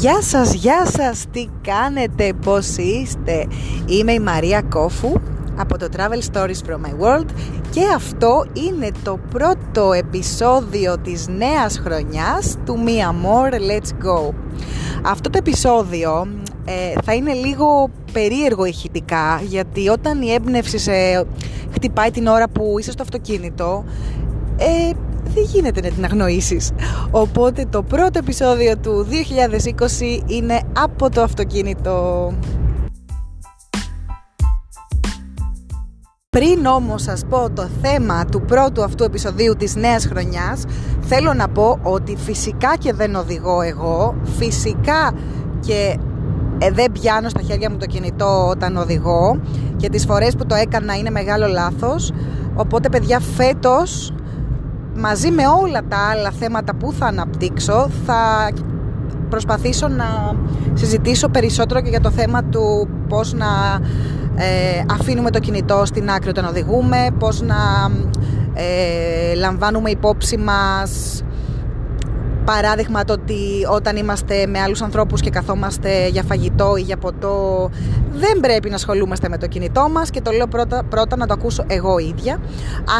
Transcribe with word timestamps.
Γεια 0.00 0.22
σας, 0.22 0.54
γεια 0.54 0.86
σας, 0.86 1.24
τι 1.32 1.46
κάνετε, 1.62 2.32
πώς 2.44 2.76
είστε; 2.76 3.46
Είμαι 3.86 4.12
η 4.12 4.20
Μαρία 4.20 4.62
Κόφου 4.62 5.12
από 5.56 5.78
το 5.78 5.88
Travel 5.96 6.32
Stories 6.32 6.68
from 6.68 6.76
My 6.76 7.04
World 7.04 7.26
και 7.70 7.80
αυτό 7.94 8.44
είναι 8.52 8.90
το 9.04 9.18
πρώτο 9.30 9.92
επεισόδιο 9.92 10.98
της 10.98 11.28
νέας 11.28 11.78
χρονιάς 11.78 12.56
του 12.64 12.78
Me 12.86 13.26
More 13.26 13.52
Let's 13.52 13.88
Go. 14.04 14.34
Αυτό 15.04 15.30
το 15.30 15.38
επεισόδιο 15.38 16.28
ε, 16.64 17.00
θα 17.04 17.14
είναι 17.14 17.32
λίγο 17.32 17.90
περίεργο 18.12 18.64
ηχητικά 18.64 19.40
γιατί 19.42 19.88
όταν 19.88 20.22
η 20.22 20.32
έμπνευση 20.32 20.78
σε 20.78 21.26
χτυπάει 21.72 22.10
την 22.10 22.26
ώρα 22.26 22.48
που 22.48 22.76
είσαι 22.78 22.90
στο 22.90 23.02
αυτοκίνητο 23.02 23.84
ε, 24.56 24.90
δεν 25.34 25.44
γίνεται 25.44 25.80
να 25.80 25.90
την 25.90 26.04
αγνοήσεις. 26.04 26.70
Οπότε 27.10 27.66
το 27.70 27.82
πρώτο 27.82 28.18
επεισόδιο 28.18 28.76
του 28.76 29.06
2020 30.28 30.30
είναι 30.30 30.60
από 30.76 31.10
το 31.10 31.22
αυτοκίνητο. 31.22 32.32
Πριν 36.30 36.66
όμως 36.66 37.02
σας 37.02 37.24
πω 37.28 37.50
το 37.50 37.68
θέμα 37.82 38.24
του 38.24 38.40
πρώτου 38.40 38.82
αυτού 38.82 39.04
επεισοδίου 39.04 39.56
της 39.56 39.76
νέας 39.76 40.06
χρονιάς 40.06 40.64
Θέλω 41.00 41.32
να 41.34 41.48
πω 41.48 41.78
ότι 41.82 42.16
φυσικά 42.16 42.76
και 42.78 42.92
δεν 42.92 43.14
οδηγώ 43.14 43.60
εγώ 43.60 44.14
Φυσικά 44.38 45.14
και 45.60 45.98
ε, 46.58 46.70
δεν 46.70 46.92
πιάνω 46.92 47.28
στα 47.28 47.40
χέρια 47.40 47.70
μου 47.70 47.76
το 47.76 47.86
κινητό 47.86 48.46
όταν 48.48 48.76
οδηγώ 48.76 49.40
Και 49.76 49.88
τις 49.88 50.04
φορές 50.04 50.36
που 50.36 50.46
το 50.46 50.54
έκανα 50.54 50.96
είναι 50.96 51.10
μεγάλο 51.10 51.46
λάθος 51.46 52.12
Οπότε 52.54 52.88
παιδιά 52.88 53.20
φέτος 53.20 54.12
μαζί 54.96 55.30
με 55.30 55.42
όλα 55.62 55.82
τα 55.88 55.96
άλλα 55.96 56.30
θέματα 56.30 56.74
που 56.74 56.92
θα 56.92 57.06
αναπτύξω 57.06 57.90
θα 58.06 58.50
προσπαθήσω 59.28 59.88
να 59.88 60.36
συζητήσω 60.74 61.28
περισσότερο 61.28 61.80
και 61.80 61.88
για 61.88 62.00
το 62.00 62.10
θέμα 62.10 62.44
του 62.44 62.88
πώς 63.08 63.32
να 63.32 63.46
ε, 64.36 64.84
αφήνουμε 64.90 65.30
το 65.30 65.38
κινητό 65.38 65.82
στην 65.84 66.10
άκρη 66.10 66.28
όταν 66.28 66.44
οδηγούμε, 66.44 67.06
πώς 67.18 67.42
να 67.42 67.56
ε, 68.54 69.34
λαμβάνουμε 69.34 69.90
υπόψη 69.90 70.36
μας 70.36 71.22
παράδειγμα 72.44 73.04
το 73.04 73.12
ότι 73.12 73.66
όταν 73.70 73.96
είμαστε 73.96 74.46
με 74.46 74.60
άλλους 74.60 74.82
ανθρώπους 74.82 75.20
και 75.20 75.30
καθόμαστε 75.30 76.08
για 76.08 76.22
φαγητό 76.22 76.76
ή 76.76 76.80
για 76.80 76.96
ποτό 76.96 77.70
δεν 78.12 78.40
πρέπει 78.40 78.68
να 78.68 78.74
ασχολούμαστε 78.74 79.28
με 79.28 79.38
το 79.38 79.46
κινητό 79.46 79.88
μας 79.92 80.10
και 80.10 80.20
το 80.20 80.30
λέω 80.30 80.46
πρώτα, 80.46 80.82
πρώτα 80.88 81.16
να 81.16 81.26
το 81.26 81.32
ακούσω 81.32 81.64
εγώ 81.66 81.98
ίδια 81.98 82.40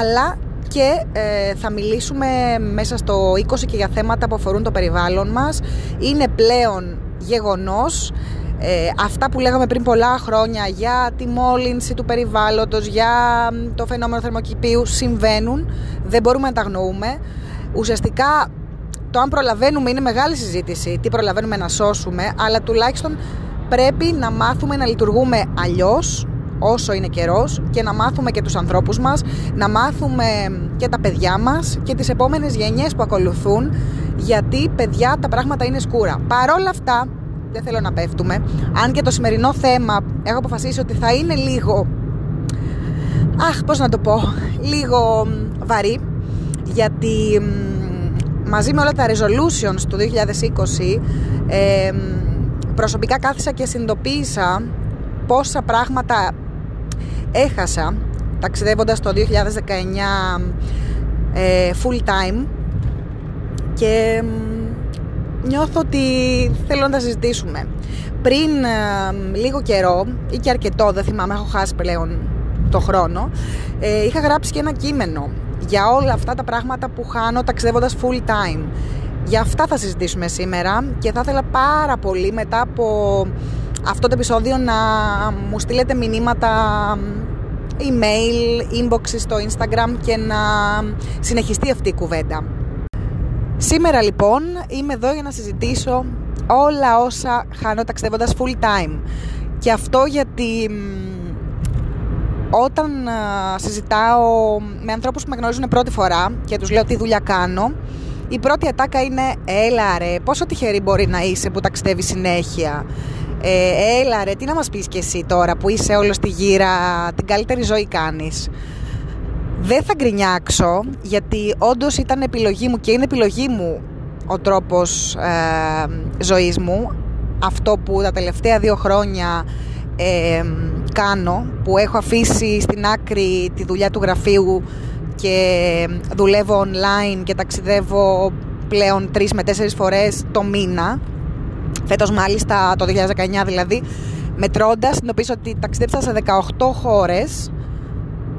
αλλά 0.00 0.36
και 0.72 1.04
ε, 1.12 1.54
θα 1.54 1.70
μιλήσουμε 1.70 2.26
μέσα 2.72 2.96
στο 2.96 3.32
20 3.32 3.38
και 3.66 3.76
για 3.76 3.88
θέματα 3.94 4.28
που 4.28 4.34
αφορούν 4.34 4.62
το 4.62 4.70
περιβάλλον 4.70 5.28
μας. 5.28 5.60
Είναι 5.98 6.28
πλέον 6.28 6.98
γεγονός 7.18 8.12
ε, 8.58 8.90
αυτά 9.04 9.30
που 9.30 9.40
λέγαμε 9.40 9.66
πριν 9.66 9.82
πολλά 9.82 10.18
χρόνια 10.18 10.66
για 10.66 11.10
τη 11.16 11.26
μόλυνση 11.26 11.94
του 11.94 12.04
περιβάλλοντος, 12.04 12.86
για 12.86 13.08
το 13.74 13.86
φαινόμενο 13.86 14.22
θερμοκηπίου 14.22 14.86
συμβαίνουν, 14.86 15.70
δεν 16.06 16.22
μπορούμε 16.22 16.46
να 16.46 16.52
τα 16.52 16.60
αγνοούμε. 16.60 17.18
Ουσιαστικά 17.74 18.48
το 19.10 19.18
αν 19.18 19.28
προλαβαίνουμε 19.28 19.90
είναι 19.90 20.00
μεγάλη 20.00 20.36
συζήτηση, 20.36 20.98
τι 21.02 21.08
προλαβαίνουμε 21.08 21.56
να 21.56 21.68
σώσουμε, 21.68 22.32
αλλά 22.38 22.60
τουλάχιστον 22.60 23.18
πρέπει 23.68 24.04
να 24.04 24.30
μάθουμε 24.30 24.76
να 24.76 24.86
λειτουργούμε 24.86 25.44
αλλιώς 25.58 26.26
όσο 26.60 26.92
είναι 26.92 27.06
καιρός 27.06 27.62
και 27.70 27.82
να 27.82 27.94
μάθουμε 27.94 28.30
και 28.30 28.42
τους 28.42 28.56
ανθρώπους 28.56 28.98
μας, 28.98 29.22
να 29.54 29.68
μάθουμε 29.68 30.24
και 30.76 30.88
τα 30.88 31.00
παιδιά 31.00 31.38
μας 31.38 31.78
και 31.82 31.94
τις 31.94 32.08
επόμενες 32.08 32.56
γενιές 32.56 32.94
που 32.94 33.02
ακολουθούν 33.02 33.72
γιατί 34.16 34.68
παιδιά 34.68 35.16
τα 35.20 35.28
πράγματα 35.28 35.64
είναι 35.64 35.78
σκούρα. 35.78 36.20
Παρόλα 36.28 36.70
αυτά 36.70 37.06
δεν 37.52 37.62
θέλω 37.62 37.80
να 37.80 37.92
πέφτουμε 37.92 38.42
αν 38.84 38.92
και 38.92 39.02
το 39.02 39.10
σημερινό 39.10 39.52
θέμα 39.52 40.00
έχω 40.22 40.38
αποφασίσει 40.38 40.80
ότι 40.80 40.94
θα 40.94 41.12
είναι 41.12 41.34
λίγο 41.34 41.86
αχ 43.48 43.64
πώς 43.64 43.78
να 43.78 43.88
το 43.88 43.98
πω 43.98 44.20
λίγο 44.60 45.26
βαρύ 45.64 46.00
γιατί 46.64 47.40
μαζί 48.46 48.74
με 48.74 48.80
όλα 48.80 48.92
τα 48.92 49.06
resolutions 49.06 49.80
του 49.88 49.96
2020 49.96 51.00
ε, 51.46 51.90
προσωπικά 52.74 53.18
κάθισα 53.18 53.52
και 53.52 53.66
συνειδητοποίησα 53.66 54.62
πόσα 55.26 55.62
πράγματα 55.62 56.32
έχασα 57.32 57.94
ταξιδεύοντας 58.40 59.00
το 59.00 59.12
2019 59.16 60.40
ε, 61.32 61.70
full 61.82 61.98
time 61.98 62.46
και 63.74 64.22
νιώθω 65.42 65.80
ότι 65.80 65.98
θέλω 66.66 66.80
να 66.80 66.90
τα 66.90 67.00
συζητήσουμε. 67.00 67.66
Πριν 68.22 68.64
ε, 68.64 69.38
λίγο 69.38 69.62
καιρό 69.62 70.06
ή 70.30 70.36
και 70.36 70.50
αρκετό, 70.50 70.90
δεν 70.92 71.04
θυμάμαι, 71.04 71.34
έχω 71.34 71.44
χάσει 71.44 71.74
πλέον 71.74 72.18
το 72.70 72.80
χρόνο, 72.80 73.30
ε, 73.80 74.04
είχα 74.04 74.20
γράψει 74.20 74.52
και 74.52 74.58
ένα 74.58 74.72
κείμενο 74.72 75.30
για 75.68 75.90
όλα 75.90 76.12
αυτά 76.12 76.34
τα 76.34 76.44
πράγματα 76.44 76.88
που 76.88 77.04
χάνω 77.04 77.42
ταξιδεύοντας 77.42 77.96
full 78.02 78.18
time. 78.30 78.64
Για 79.24 79.40
αυτά 79.40 79.66
θα 79.66 79.76
συζητήσουμε 79.76 80.28
σήμερα 80.28 80.84
και 80.98 81.12
θα 81.12 81.20
ήθελα 81.20 81.42
πάρα 81.42 81.96
πολύ 81.96 82.32
μετά 82.32 82.60
από 82.60 83.26
αυτό 83.84 84.08
το 84.08 84.14
επεισόδιο 84.14 84.56
να 84.56 84.74
μου 85.50 85.58
στείλετε 85.58 85.94
μηνύματα 85.94 86.48
email, 87.78 88.62
inbox 88.82 89.00
στο 89.04 89.36
Instagram 89.36 89.96
και 90.04 90.16
να 90.16 90.36
συνεχιστεί 91.20 91.70
αυτή 91.70 91.88
η 91.88 91.94
κουβέντα. 91.94 92.44
Σήμερα 93.56 94.02
λοιπόν 94.02 94.42
είμαι 94.68 94.92
εδώ 94.92 95.12
για 95.12 95.22
να 95.22 95.30
συζητήσω 95.30 96.04
όλα 96.46 96.98
όσα 96.98 97.46
χάνω 97.62 97.84
ταξιδεύοντας 97.84 98.34
full 98.38 98.64
time. 98.64 98.98
Και 99.58 99.72
αυτό 99.72 100.04
γιατί 100.08 100.70
όταν 102.50 102.90
συζητάω 103.56 104.60
με 104.60 104.92
ανθρώπους 104.92 105.22
που 105.22 105.30
με 105.30 105.36
γνωρίζουν 105.36 105.68
πρώτη 105.68 105.90
φορά 105.90 106.32
και 106.44 106.58
τους 106.58 106.70
λέω 106.70 106.84
τι 106.84 106.96
δουλειά 106.96 107.18
κάνω, 107.18 107.72
η 108.28 108.38
πρώτη 108.38 108.68
ατάκα 108.68 109.02
είναι 109.02 109.22
«Έλα 109.44 109.98
ρε, 109.98 110.20
πόσο 110.24 110.46
τυχερή 110.46 110.80
μπορεί 110.80 111.06
να 111.06 111.20
είσαι 111.20 111.50
που 111.50 111.60
ταξιδεύεις 111.60 112.06
συνέχεια» 112.06 112.84
ε, 113.42 114.00
έλα 114.00 114.24
ρε, 114.24 114.32
τι 114.34 114.44
να 114.44 114.54
μας 114.54 114.70
πεις 114.70 114.88
και 114.88 114.98
εσύ 114.98 115.24
τώρα 115.26 115.56
που 115.56 115.68
είσαι 115.68 115.96
όλος 115.96 116.16
στη 116.16 116.28
γύρα, 116.28 116.68
την 117.14 117.26
καλύτερη 117.26 117.62
ζωή 117.62 117.86
κάνεις. 117.86 118.48
Δεν 119.60 119.82
θα 119.82 119.94
γκρινιάξω, 119.96 120.80
γιατί 121.02 121.54
όντως 121.58 121.96
ήταν 121.96 122.22
επιλογή 122.22 122.68
μου 122.68 122.80
και 122.80 122.90
είναι 122.90 123.04
επιλογή 123.04 123.48
μου 123.48 123.80
ο 124.26 124.38
τρόπος 124.38 125.14
ε, 125.14 126.24
ζωής 126.24 126.58
μου. 126.58 126.90
Αυτό 127.44 127.76
που 127.84 128.02
τα 128.02 128.10
τελευταία 128.10 128.58
δύο 128.58 128.74
χρόνια 128.74 129.44
ε, 129.96 130.44
κάνω, 130.92 131.46
που 131.64 131.78
έχω 131.78 131.98
αφήσει 131.98 132.60
στην 132.60 132.86
άκρη 132.86 133.50
τη 133.54 133.64
δουλειά 133.64 133.90
του 133.90 134.00
γραφείου 134.02 134.62
και 135.14 135.88
δουλεύω 136.16 136.60
online 136.60 137.22
και 137.24 137.34
ταξιδεύω 137.34 138.32
πλέον 138.68 139.10
τρεις 139.12 139.32
με 139.32 139.42
τέσσερις 139.42 139.74
φορές 139.74 140.24
το 140.32 140.42
μήνα 140.42 141.00
Φέτος, 141.90 142.10
μάλιστα, 142.10 142.74
το 142.76 142.84
2019 142.84 143.44
δηλαδή, 143.46 143.82
μετρώντας, 144.36 144.94
συνειδητοποίησα 144.94 145.34
ότι 145.38 145.56
ταξιδέψα 145.60 146.00
σε 146.00 146.12
18 146.58 146.72
χώρες 146.72 147.50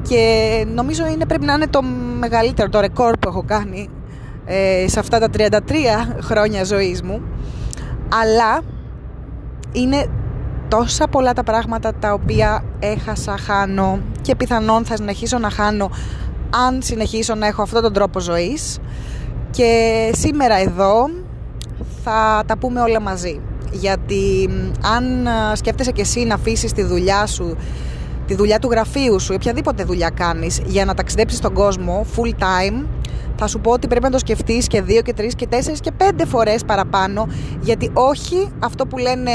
και 0.01 0.65
νομίζω 0.73 1.07
είναι, 1.07 1.25
πρέπει 1.25 1.45
να 1.45 1.53
είναι 1.53 1.67
το 1.67 1.81
μεγαλύτερο, 2.19 2.69
το 2.69 2.79
ρεκόρ 2.79 3.17
που 3.17 3.27
έχω 3.27 3.43
κάνει 3.43 3.89
ε, 4.45 4.85
σε 4.87 4.99
αυτά 4.99 5.19
τα 5.19 5.27
33 5.37 5.49
χρόνια 6.21 6.63
ζωής 6.63 7.01
μου. 7.01 7.21
Αλλά 8.21 8.61
είναι 9.71 10.05
τόσα 10.67 11.07
πολλά 11.07 11.33
τα 11.33 11.43
πράγματα 11.43 11.93
τα 11.93 12.13
οποία 12.13 12.63
έχασα, 12.79 13.37
χάνω 13.37 13.99
και 14.21 14.35
πιθανόν 14.35 14.85
θα 14.85 14.95
συνεχίσω 14.95 15.37
να 15.37 15.49
χάνω 15.49 15.91
αν 16.67 16.81
συνεχίσω 16.81 17.35
να 17.35 17.47
έχω 17.47 17.61
αυτόν 17.61 17.81
τον 17.81 17.93
τρόπο 17.93 18.19
ζωής. 18.19 18.79
Και 19.51 20.09
σήμερα 20.13 20.55
εδώ 20.55 21.09
θα 22.03 22.43
τα 22.45 22.57
πούμε 22.57 22.81
όλα 22.81 23.01
μαζί. 23.01 23.39
Γιατί 23.71 24.49
αν 24.95 25.27
σκέφτεσαι 25.53 25.91
και 25.91 26.01
εσύ 26.01 26.23
να 26.23 26.35
αφήσεις 26.35 26.73
τη 26.73 26.83
δουλειά 26.83 27.25
σου, 27.25 27.57
τη 28.25 28.35
δουλειά 28.35 28.59
του 28.59 28.69
γραφείου 28.71 29.19
σου, 29.19 29.33
οποιαδήποτε 29.35 29.83
δουλειά 29.83 30.09
κάνεις, 30.09 30.61
για 30.65 30.85
να 30.85 30.93
ταξιδέψεις 30.93 31.37
στον 31.37 31.53
κόσμο 31.53 32.05
full 32.15 32.29
time, 32.29 32.85
θα 33.43 33.47
σου 33.49 33.59
πω 33.59 33.71
ότι 33.71 33.87
πρέπει 33.87 34.03
να 34.03 34.09
το 34.09 34.17
σκεφτείς 34.17 34.67
και 34.67 34.81
δύο 34.81 35.01
και 35.01 35.13
τρεις 35.13 35.35
και 35.35 35.47
τέσσερις 35.47 35.79
και 35.79 35.91
πέντε 35.91 36.25
φορές 36.25 36.65
παραπάνω 36.65 37.27
γιατί 37.61 37.91
όχι 37.93 38.47
αυτό 38.59 38.85
που 38.85 38.97
λένε 38.97 39.31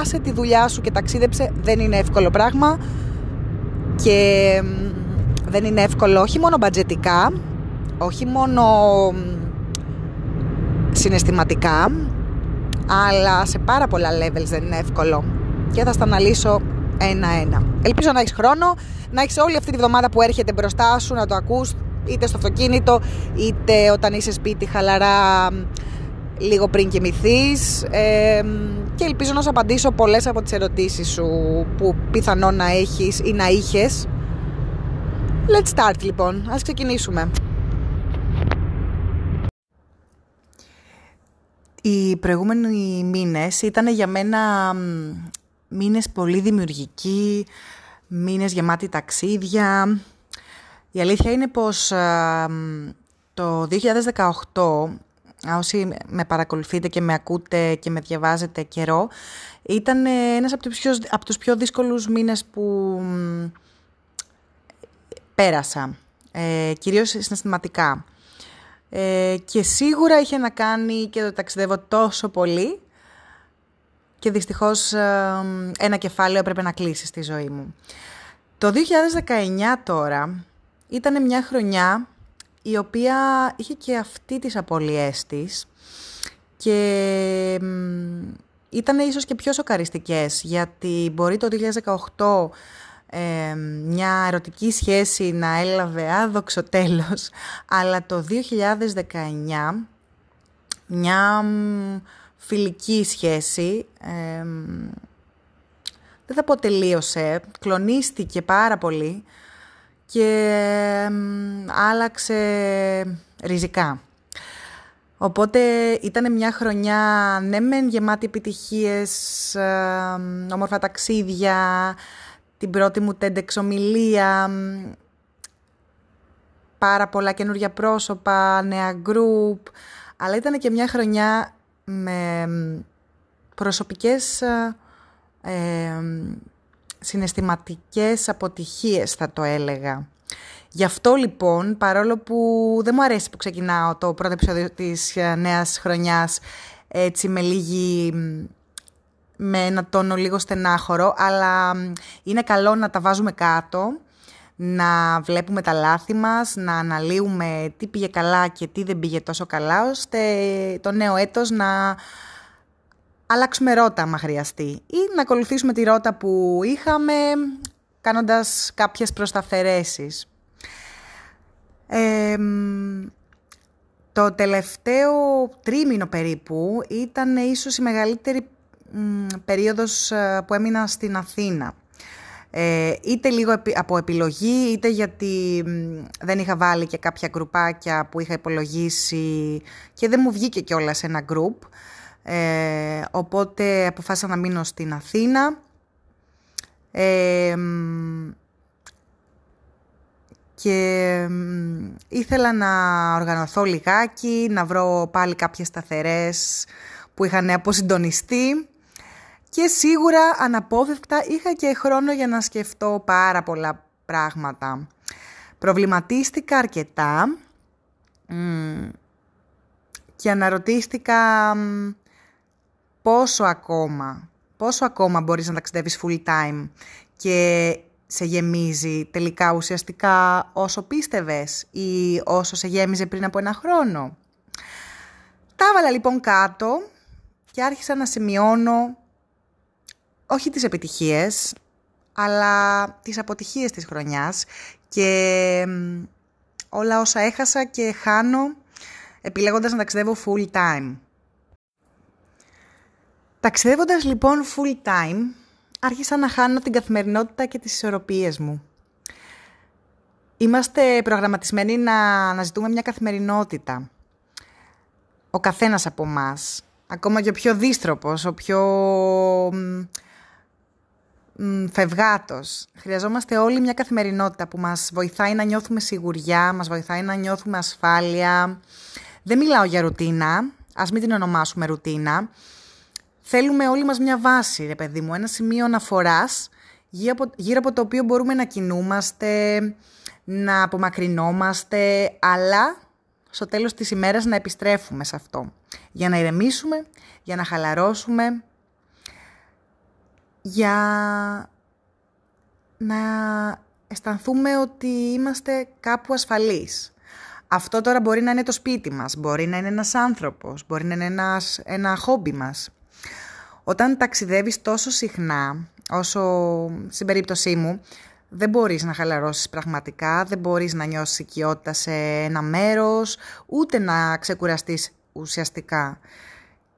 άσε 0.00 0.18
τη 0.18 0.32
δουλειά 0.32 0.68
σου 0.68 0.80
και 0.80 0.90
ταξίδεψε 0.90 1.52
δεν 1.62 1.78
είναι 1.78 1.96
εύκολο 1.96 2.30
πράγμα 2.30 2.78
και 4.02 4.62
δεν 5.48 5.64
είναι 5.64 5.82
εύκολο 5.82 6.20
όχι 6.20 6.38
μόνο 6.38 6.56
μπατζετικά 6.60 7.32
όχι 7.98 8.26
μόνο 8.26 8.62
συναισθηματικά 10.94 11.90
αλλά 12.86 13.46
σε 13.46 13.58
πάρα 13.58 13.86
πολλά 13.86 14.08
levels 14.10 14.44
δεν 14.44 14.62
είναι 14.62 14.76
εύκολο 14.76 15.24
και 15.72 15.84
θα 15.84 15.92
στα 15.92 16.04
αναλύσω 16.04 16.60
ένα-ένα. 16.98 17.62
Ελπίζω 17.82 18.12
να 18.12 18.20
έχεις 18.20 18.32
χρόνο, 18.32 18.74
να 19.10 19.22
έχεις 19.22 19.36
όλη 19.36 19.56
αυτή 19.56 19.70
τη 19.70 19.76
βδομάδα 19.76 20.10
που 20.10 20.22
έρχεται 20.22 20.52
μπροστά 20.52 20.98
σου, 20.98 21.14
να 21.14 21.26
το 21.26 21.34
ακούς 21.34 21.72
είτε 22.04 22.26
στο 22.26 22.36
αυτοκίνητο, 22.36 23.00
είτε 23.34 23.90
όταν 23.90 24.12
είσαι 24.12 24.32
σπίτι 24.32 24.66
χαλαρά 24.66 25.48
λίγο 26.38 26.68
πριν 26.68 26.88
κοιμηθείς 26.88 27.82
ε, 27.82 28.42
και 28.94 29.04
ελπίζω 29.04 29.32
να 29.32 29.42
σου 29.42 29.48
απαντήσω 29.48 29.90
πολλές 29.90 30.26
από 30.26 30.42
τις 30.42 30.52
ερωτήσεις 30.52 31.08
σου 31.08 31.26
που 31.76 31.94
πιθανόν 32.10 32.54
να 32.56 32.70
έχεις 32.70 33.20
ή 33.24 33.32
να 33.32 33.48
είχες. 33.48 34.06
Let's 35.46 35.78
start 35.78 36.02
λοιπόν, 36.02 36.48
ας 36.50 36.62
ξεκινήσουμε. 36.62 37.30
Οι 41.86 42.16
προηγούμενοι 42.16 43.04
μήνες 43.04 43.62
ήταν 43.62 43.88
για 43.88 44.06
μένα 44.06 44.72
μήνες 45.68 46.10
πολύ 46.10 46.40
δημιουργικοί, 46.40 47.46
μήνες 48.06 48.52
γεμάτοι 48.52 48.88
ταξίδια. 48.88 49.98
Η 50.90 51.00
αλήθεια 51.00 51.32
είναι 51.32 51.48
πως 51.48 51.92
το 53.34 53.66
2018, 54.52 54.98
όσοι 55.58 55.88
με 56.06 56.24
παρακολουθείτε 56.24 56.88
και 56.88 57.00
με 57.00 57.14
ακούτε 57.14 57.74
και 57.74 57.90
με 57.90 58.00
διαβάζετε 58.00 58.62
καιρό, 58.62 59.08
ήταν 59.62 60.06
ένας 60.36 60.52
από 60.52 60.62
τους 60.62 60.78
πιο, 60.78 60.92
από 61.10 61.24
τους 61.24 61.38
πιο 61.38 61.56
δύσκολους 61.56 62.08
μήνες 62.08 62.44
που 62.44 63.00
πέρασα, 65.34 65.96
ε, 66.32 66.72
κυρίως 66.78 67.08
συναισθηματικά. 67.08 68.04
Ε, 68.96 69.36
και 69.44 69.62
σίγουρα 69.62 70.20
είχε 70.20 70.38
να 70.38 70.50
κάνει 70.50 71.06
και 71.06 71.22
το 71.22 71.32
ταξιδεύω 71.32 71.78
τόσο 71.78 72.28
πολύ 72.28 72.80
και 74.18 74.30
δυστυχώς 74.30 74.92
ένα 75.78 75.96
κεφάλαιο 75.98 76.38
έπρεπε 76.38 76.62
να 76.62 76.72
κλείσει 76.72 77.06
στη 77.06 77.22
ζωή 77.22 77.48
μου. 77.48 77.74
Το 78.58 78.72
2019 79.26 79.30
τώρα 79.82 80.44
ήταν 80.88 81.22
μια 81.22 81.42
χρονιά 81.42 82.06
η 82.62 82.76
οποία 82.76 83.16
είχε 83.56 83.74
και 83.74 83.96
αυτή 83.96 84.38
τις 84.38 84.56
απολυές 84.56 85.24
της 85.26 85.66
και 86.56 87.54
ήταν 88.68 88.98
ίσως 88.98 89.24
και 89.24 89.34
πιο 89.34 89.52
σοκαριστικές 89.52 90.42
γιατί 90.42 91.10
μπορεί 91.14 91.36
το 91.36 91.48
2018 92.16 92.48
ε, 93.06 93.54
μια 93.84 94.24
ερωτική 94.26 94.70
σχέση 94.70 95.32
να 95.32 95.58
έλαβε 95.58 96.12
άδοξο 96.12 96.62
τέλος 96.62 97.30
αλλά 97.68 98.06
το 98.06 98.24
2019 98.28 99.84
μια 100.86 101.44
φιλική 102.36 103.04
σχέση 103.04 103.86
ε, 104.00 104.44
δεν 106.26 106.36
θα 106.36 106.44
πω 106.44 106.56
τελείωσε, 106.56 107.40
κλονίστηκε 107.60 108.42
πάρα 108.42 108.78
πολύ 108.78 109.24
και 110.06 111.08
άλλαξε 111.90 112.36
ριζικά. 113.42 114.00
Οπότε 115.16 115.58
ήταν 115.92 116.32
μια 116.32 116.52
χρονιά, 116.52 117.40
ναι 117.42 117.60
μεν 117.60 117.88
γεμάτη 117.88 118.26
επιτυχίες, 118.26 119.12
όμορφα 120.52 120.78
ταξίδια, 120.78 121.56
την 122.58 122.70
πρώτη 122.70 123.00
μου 123.00 123.16
TEDx 123.20 123.44
ομιλία, 123.56 124.50
πάρα 126.78 127.08
πολλά 127.08 127.32
καινούργια 127.32 127.70
πρόσωπα, 127.70 128.62
νέα 128.62 128.92
group, 129.06 129.58
αλλά 130.16 130.36
ήταν 130.36 130.58
και 130.58 130.70
μια 130.70 130.88
χρονιά 130.88 131.54
με 131.84 132.48
προσωπικές 133.54 134.42
ε, 135.42 136.02
συναισθηματικές 137.00 138.28
αποτυχίες 138.28 139.12
θα 139.12 139.30
το 139.32 139.42
έλεγα. 139.42 140.06
Γι' 140.68 140.84
αυτό 140.84 141.14
λοιπόν, 141.14 141.76
παρόλο 141.76 142.18
που 142.18 142.80
δεν 142.84 142.94
μου 142.96 143.02
αρέσει 143.02 143.30
που 143.30 143.36
ξεκινάω 143.36 143.96
το 143.96 144.14
πρώτο 144.14 144.32
επεισόδιο 144.32 144.70
της 144.70 145.16
ε, 145.16 145.34
νέας 145.34 145.78
χρονιάς 145.78 146.38
έτσι 146.88 147.28
με 147.28 147.40
λίγη 147.40 148.12
με 149.36 149.58
ένα 149.58 149.84
τόνο 149.84 150.14
λίγο 150.14 150.38
στενάχωρο, 150.38 151.14
αλλά 151.16 151.72
είναι 152.22 152.42
καλό 152.42 152.74
να 152.74 152.90
τα 152.90 153.00
βάζουμε 153.00 153.32
κάτω, 153.32 153.92
να 154.56 155.20
βλέπουμε 155.20 155.62
τα 155.62 155.72
λάθη 155.72 156.14
μας, 156.14 156.54
να 156.56 156.78
αναλύουμε 156.78 157.74
τι 157.76 157.86
πήγε 157.86 158.08
καλά 158.08 158.48
και 158.48 158.66
τι 158.66 158.82
δεν 158.82 158.98
πήγε 158.98 159.20
τόσο 159.20 159.46
καλά, 159.46 159.90
ώστε 159.90 160.18
το 160.80 160.90
νέο 160.90 161.16
έτος 161.16 161.50
να 161.50 161.96
αλλάξουμε 163.26 163.74
ρότα 163.74 164.02
άμα 164.02 164.18
χρειαστεί 164.18 164.82
ή 164.86 164.98
να 165.14 165.22
ακολουθήσουμε 165.22 165.72
τη 165.72 165.82
ρότα 165.82 166.14
που 166.14 166.60
είχαμε 166.64 167.12
κάνοντας 168.00 168.70
κάποιες 168.74 169.12
προσταφαιρέσεις. 169.12 170.28
το 174.12 174.32
τελευταίο 174.32 175.12
τρίμηνο 175.62 176.06
περίπου 176.06 176.80
ήταν 176.88 177.36
ίσως 177.36 177.76
η 177.76 177.82
μεγαλύτερη 177.82 178.48
περίοδος 179.44 180.10
ε, 180.10 180.44
που 180.46 180.54
έμεινα 180.54 180.86
στην 180.86 181.16
Αθήνα. 181.16 181.74
Ε, 182.56 182.94
είτε 183.02 183.28
λίγο 183.28 183.62
από 183.74 183.96
επιλογή, 183.96 184.72
είτε 184.72 184.88
γιατί 184.88 185.64
δεν 186.20 186.38
είχα 186.38 186.56
βάλει 186.56 186.86
και 186.86 186.98
κάποια 186.98 187.28
γκρουπάκια 187.28 188.06
που 188.10 188.20
είχα 188.20 188.32
υπολογίσει 188.32 189.62
και 189.92 190.08
δεν 190.08 190.20
μου 190.22 190.32
βγήκε 190.32 190.60
κιόλας 190.60 191.02
ένα 191.02 191.20
γκρουπ. 191.20 191.62
Ε, 192.22 193.02
οπότε 193.10 193.86
αποφάσισα 193.86 194.26
να 194.26 194.36
μείνω 194.36 194.64
στην 194.64 194.92
Αθήνα. 194.92 195.58
Ε, 196.90 197.54
και 200.54 201.28
ήθελα 202.08 202.52
να 202.52 202.70
οργανωθώ 203.14 203.64
λιγάκι, 203.64 204.46
να 204.50 204.64
βρω 204.64 205.08
πάλι 205.12 205.34
κάποιες 205.34 205.66
σταθερές 205.66 206.66
που 207.14 207.24
είχαν 207.24 207.50
αποσυντονιστεί 207.50 208.68
και 209.54 209.66
σίγουρα 209.66 210.20
αναπόφευκτα 210.38 211.24
είχα 211.28 211.52
και 211.52 211.74
χρόνο 211.74 212.12
για 212.12 212.26
να 212.26 212.40
σκεφτώ 212.40 213.02
πάρα 213.06 213.42
πολλά 213.42 213.84
πράγματα. 214.04 214.86
Προβληματίστηκα 215.58 216.58
αρκετά 216.58 217.36
και 220.16 220.30
αναρωτήθηκα 220.30 221.54
πόσο 223.02 223.44
ακόμα, 223.44 224.28
πόσο 224.56 224.84
ακόμα 224.84 225.20
μπορείς 225.20 225.48
να 225.48 225.54
ταξιδεύεις 225.54 226.00
full 226.02 226.18
time 226.24 226.68
και 227.16 227.78
σε 228.06 228.24
γεμίζει 228.24 229.08
τελικά 229.10 229.52
ουσιαστικά 229.52 230.50
όσο 230.52 230.82
πίστευες 230.82 231.66
ή 231.70 232.20
όσο 232.24 232.56
σε 232.56 232.66
γέμιζε 232.66 233.06
πριν 233.06 233.24
από 233.24 233.38
ένα 233.38 233.52
χρόνο. 233.52 234.16
Τα 235.56 235.64
έβαλα 235.70 235.90
λοιπόν 235.90 236.20
κάτω 236.20 236.82
και 237.50 237.62
άρχισα 237.62 237.94
να 237.94 238.06
σημειώνω 238.06 239.02
όχι 240.26 240.50
τις 240.50 240.64
επιτυχίες, 240.64 241.54
αλλά 242.12 242.88
τις 243.02 243.18
αποτυχίες 243.18 243.70
της 243.70 243.84
χρονιάς 243.84 244.44
και 244.88 245.66
όλα 246.68 247.00
όσα 247.00 247.20
έχασα 247.20 247.64
και 247.64 247.92
χάνω 247.92 248.54
επιλέγοντας 249.20 249.70
να 249.70 249.78
ταξιδεύω 249.78 250.16
full 250.24 250.46
time. 250.50 250.96
Ταξιδεύοντας 253.40 254.04
λοιπόν 254.04 254.44
full 254.44 254.88
time, 254.88 255.18
άρχισα 255.80 256.16
να 256.16 256.28
χάνω 256.28 256.60
την 256.60 256.72
καθημερινότητα 256.72 257.46
και 257.46 257.58
τις 257.58 257.72
ισορροπίες 257.72 258.38
μου. 258.38 258.62
Είμαστε 260.36 261.02
προγραμματισμένοι 261.02 261.76
να 261.76 262.28
αναζητούμε 262.28 262.68
μια 262.68 262.82
καθημερινότητα. 262.82 263.90
Ο 265.30 265.40
καθένας 265.40 265.86
από 265.86 266.04
μας, 266.04 266.64
ακόμα 266.86 267.20
και 267.20 267.28
ο 267.28 267.32
πιο 267.32 267.54
δίστροπος, 267.54 268.24
ο 268.24 268.32
πιο 268.32 268.58
φευγάτος. 271.72 272.66
Χρειαζόμαστε 272.76 273.36
όλοι 273.36 273.60
μια 273.60 273.72
καθημερινότητα 273.72 274.48
που 274.48 274.58
μας 274.58 274.90
βοηθάει 274.92 275.34
να 275.34 275.42
νιώθουμε 275.42 275.80
σιγουριά, 275.80 276.52
μας 276.52 276.68
βοηθάει 276.68 277.02
να 277.02 277.14
νιώθουμε 277.14 277.58
ασφάλεια. 277.58 278.60
Δεν 279.22 279.38
μιλάω 279.38 279.64
για 279.64 279.80
ρουτίνα, 279.80 280.44
ας 280.74 280.90
μην 280.90 281.02
την 281.02 281.10
ονομάσουμε 281.12 281.66
ρουτίνα, 281.66 282.28
θέλουμε 283.22 283.68
όλοι 283.68 283.84
μας 283.84 283.98
μια 283.98 284.18
βάση, 284.18 284.66
ρε 284.66 284.74
παιδί 284.74 285.00
μου, 285.00 285.14
ένα 285.14 285.26
σημείο 285.26 285.64
αναφοράς 285.64 286.48
γύρω 287.36 287.58
από 287.58 287.72
το 287.72 287.80
οποίο 287.80 288.02
μπορούμε 288.02 288.34
να 288.34 288.44
κινούμαστε, 288.44 289.60
να 290.24 290.62
απομακρυνόμαστε, 290.62 292.12
αλλά 292.18 292.76
στο 293.30 293.46
τέλος 293.46 293.74
της 293.74 293.90
ημέρας 293.90 294.24
να 294.24 294.36
επιστρέφουμε 294.36 295.04
σε 295.04 295.16
αυτό. 295.16 295.52
Για 295.92 296.08
να 296.08 296.18
ηρεμήσουμε, 296.18 296.86
για 297.22 297.36
να 297.36 297.44
χαλαρώσουμε, 297.44 298.42
για 300.46 301.50
να 302.76 302.96
αισθανθούμε 303.86 304.58
ότι 304.58 304.86
είμαστε 304.86 305.68
κάπου 305.80 306.14
ασφαλείς. 306.14 306.94
Αυτό 307.48 307.80
τώρα 307.80 308.00
μπορεί 308.00 308.20
να 308.22 308.30
είναι 308.30 308.42
το 308.42 308.52
σπίτι 308.52 308.90
μας, 308.90 309.16
μπορεί 309.16 309.46
να 309.46 309.56
είναι 309.56 309.68
ένας 309.68 309.94
άνθρωπος, 309.94 310.64
μπορεί 310.66 310.84
να 310.84 310.94
είναι 310.94 311.04
ένας, 311.04 311.60
ένα 311.64 311.96
χόμπι 311.96 312.32
μας. 312.32 312.70
Όταν 313.64 313.96
ταξιδεύεις 313.96 314.62
τόσο 314.62 314.90
συχνά, 314.90 315.68
όσο 315.90 316.22
στην 316.88 317.06
περίπτωσή 317.06 317.56
μου, 317.56 317.80
δεν 318.28 318.50
μπορείς 318.50 318.82
να 318.82 318.94
χαλαρώσεις 318.94 319.48
πραγματικά, 319.48 320.24
δεν 320.24 320.38
μπορείς 320.38 320.74
να 320.74 320.84
νιώσεις 320.84 321.18
οικειότητα 321.18 321.72
σε 321.72 321.92
ένα 322.24 322.42
μέρος, 322.42 323.16
ούτε 323.46 323.78
να 323.78 324.16
ξεκουραστείς 324.16 324.90
ουσιαστικά. 325.12 325.98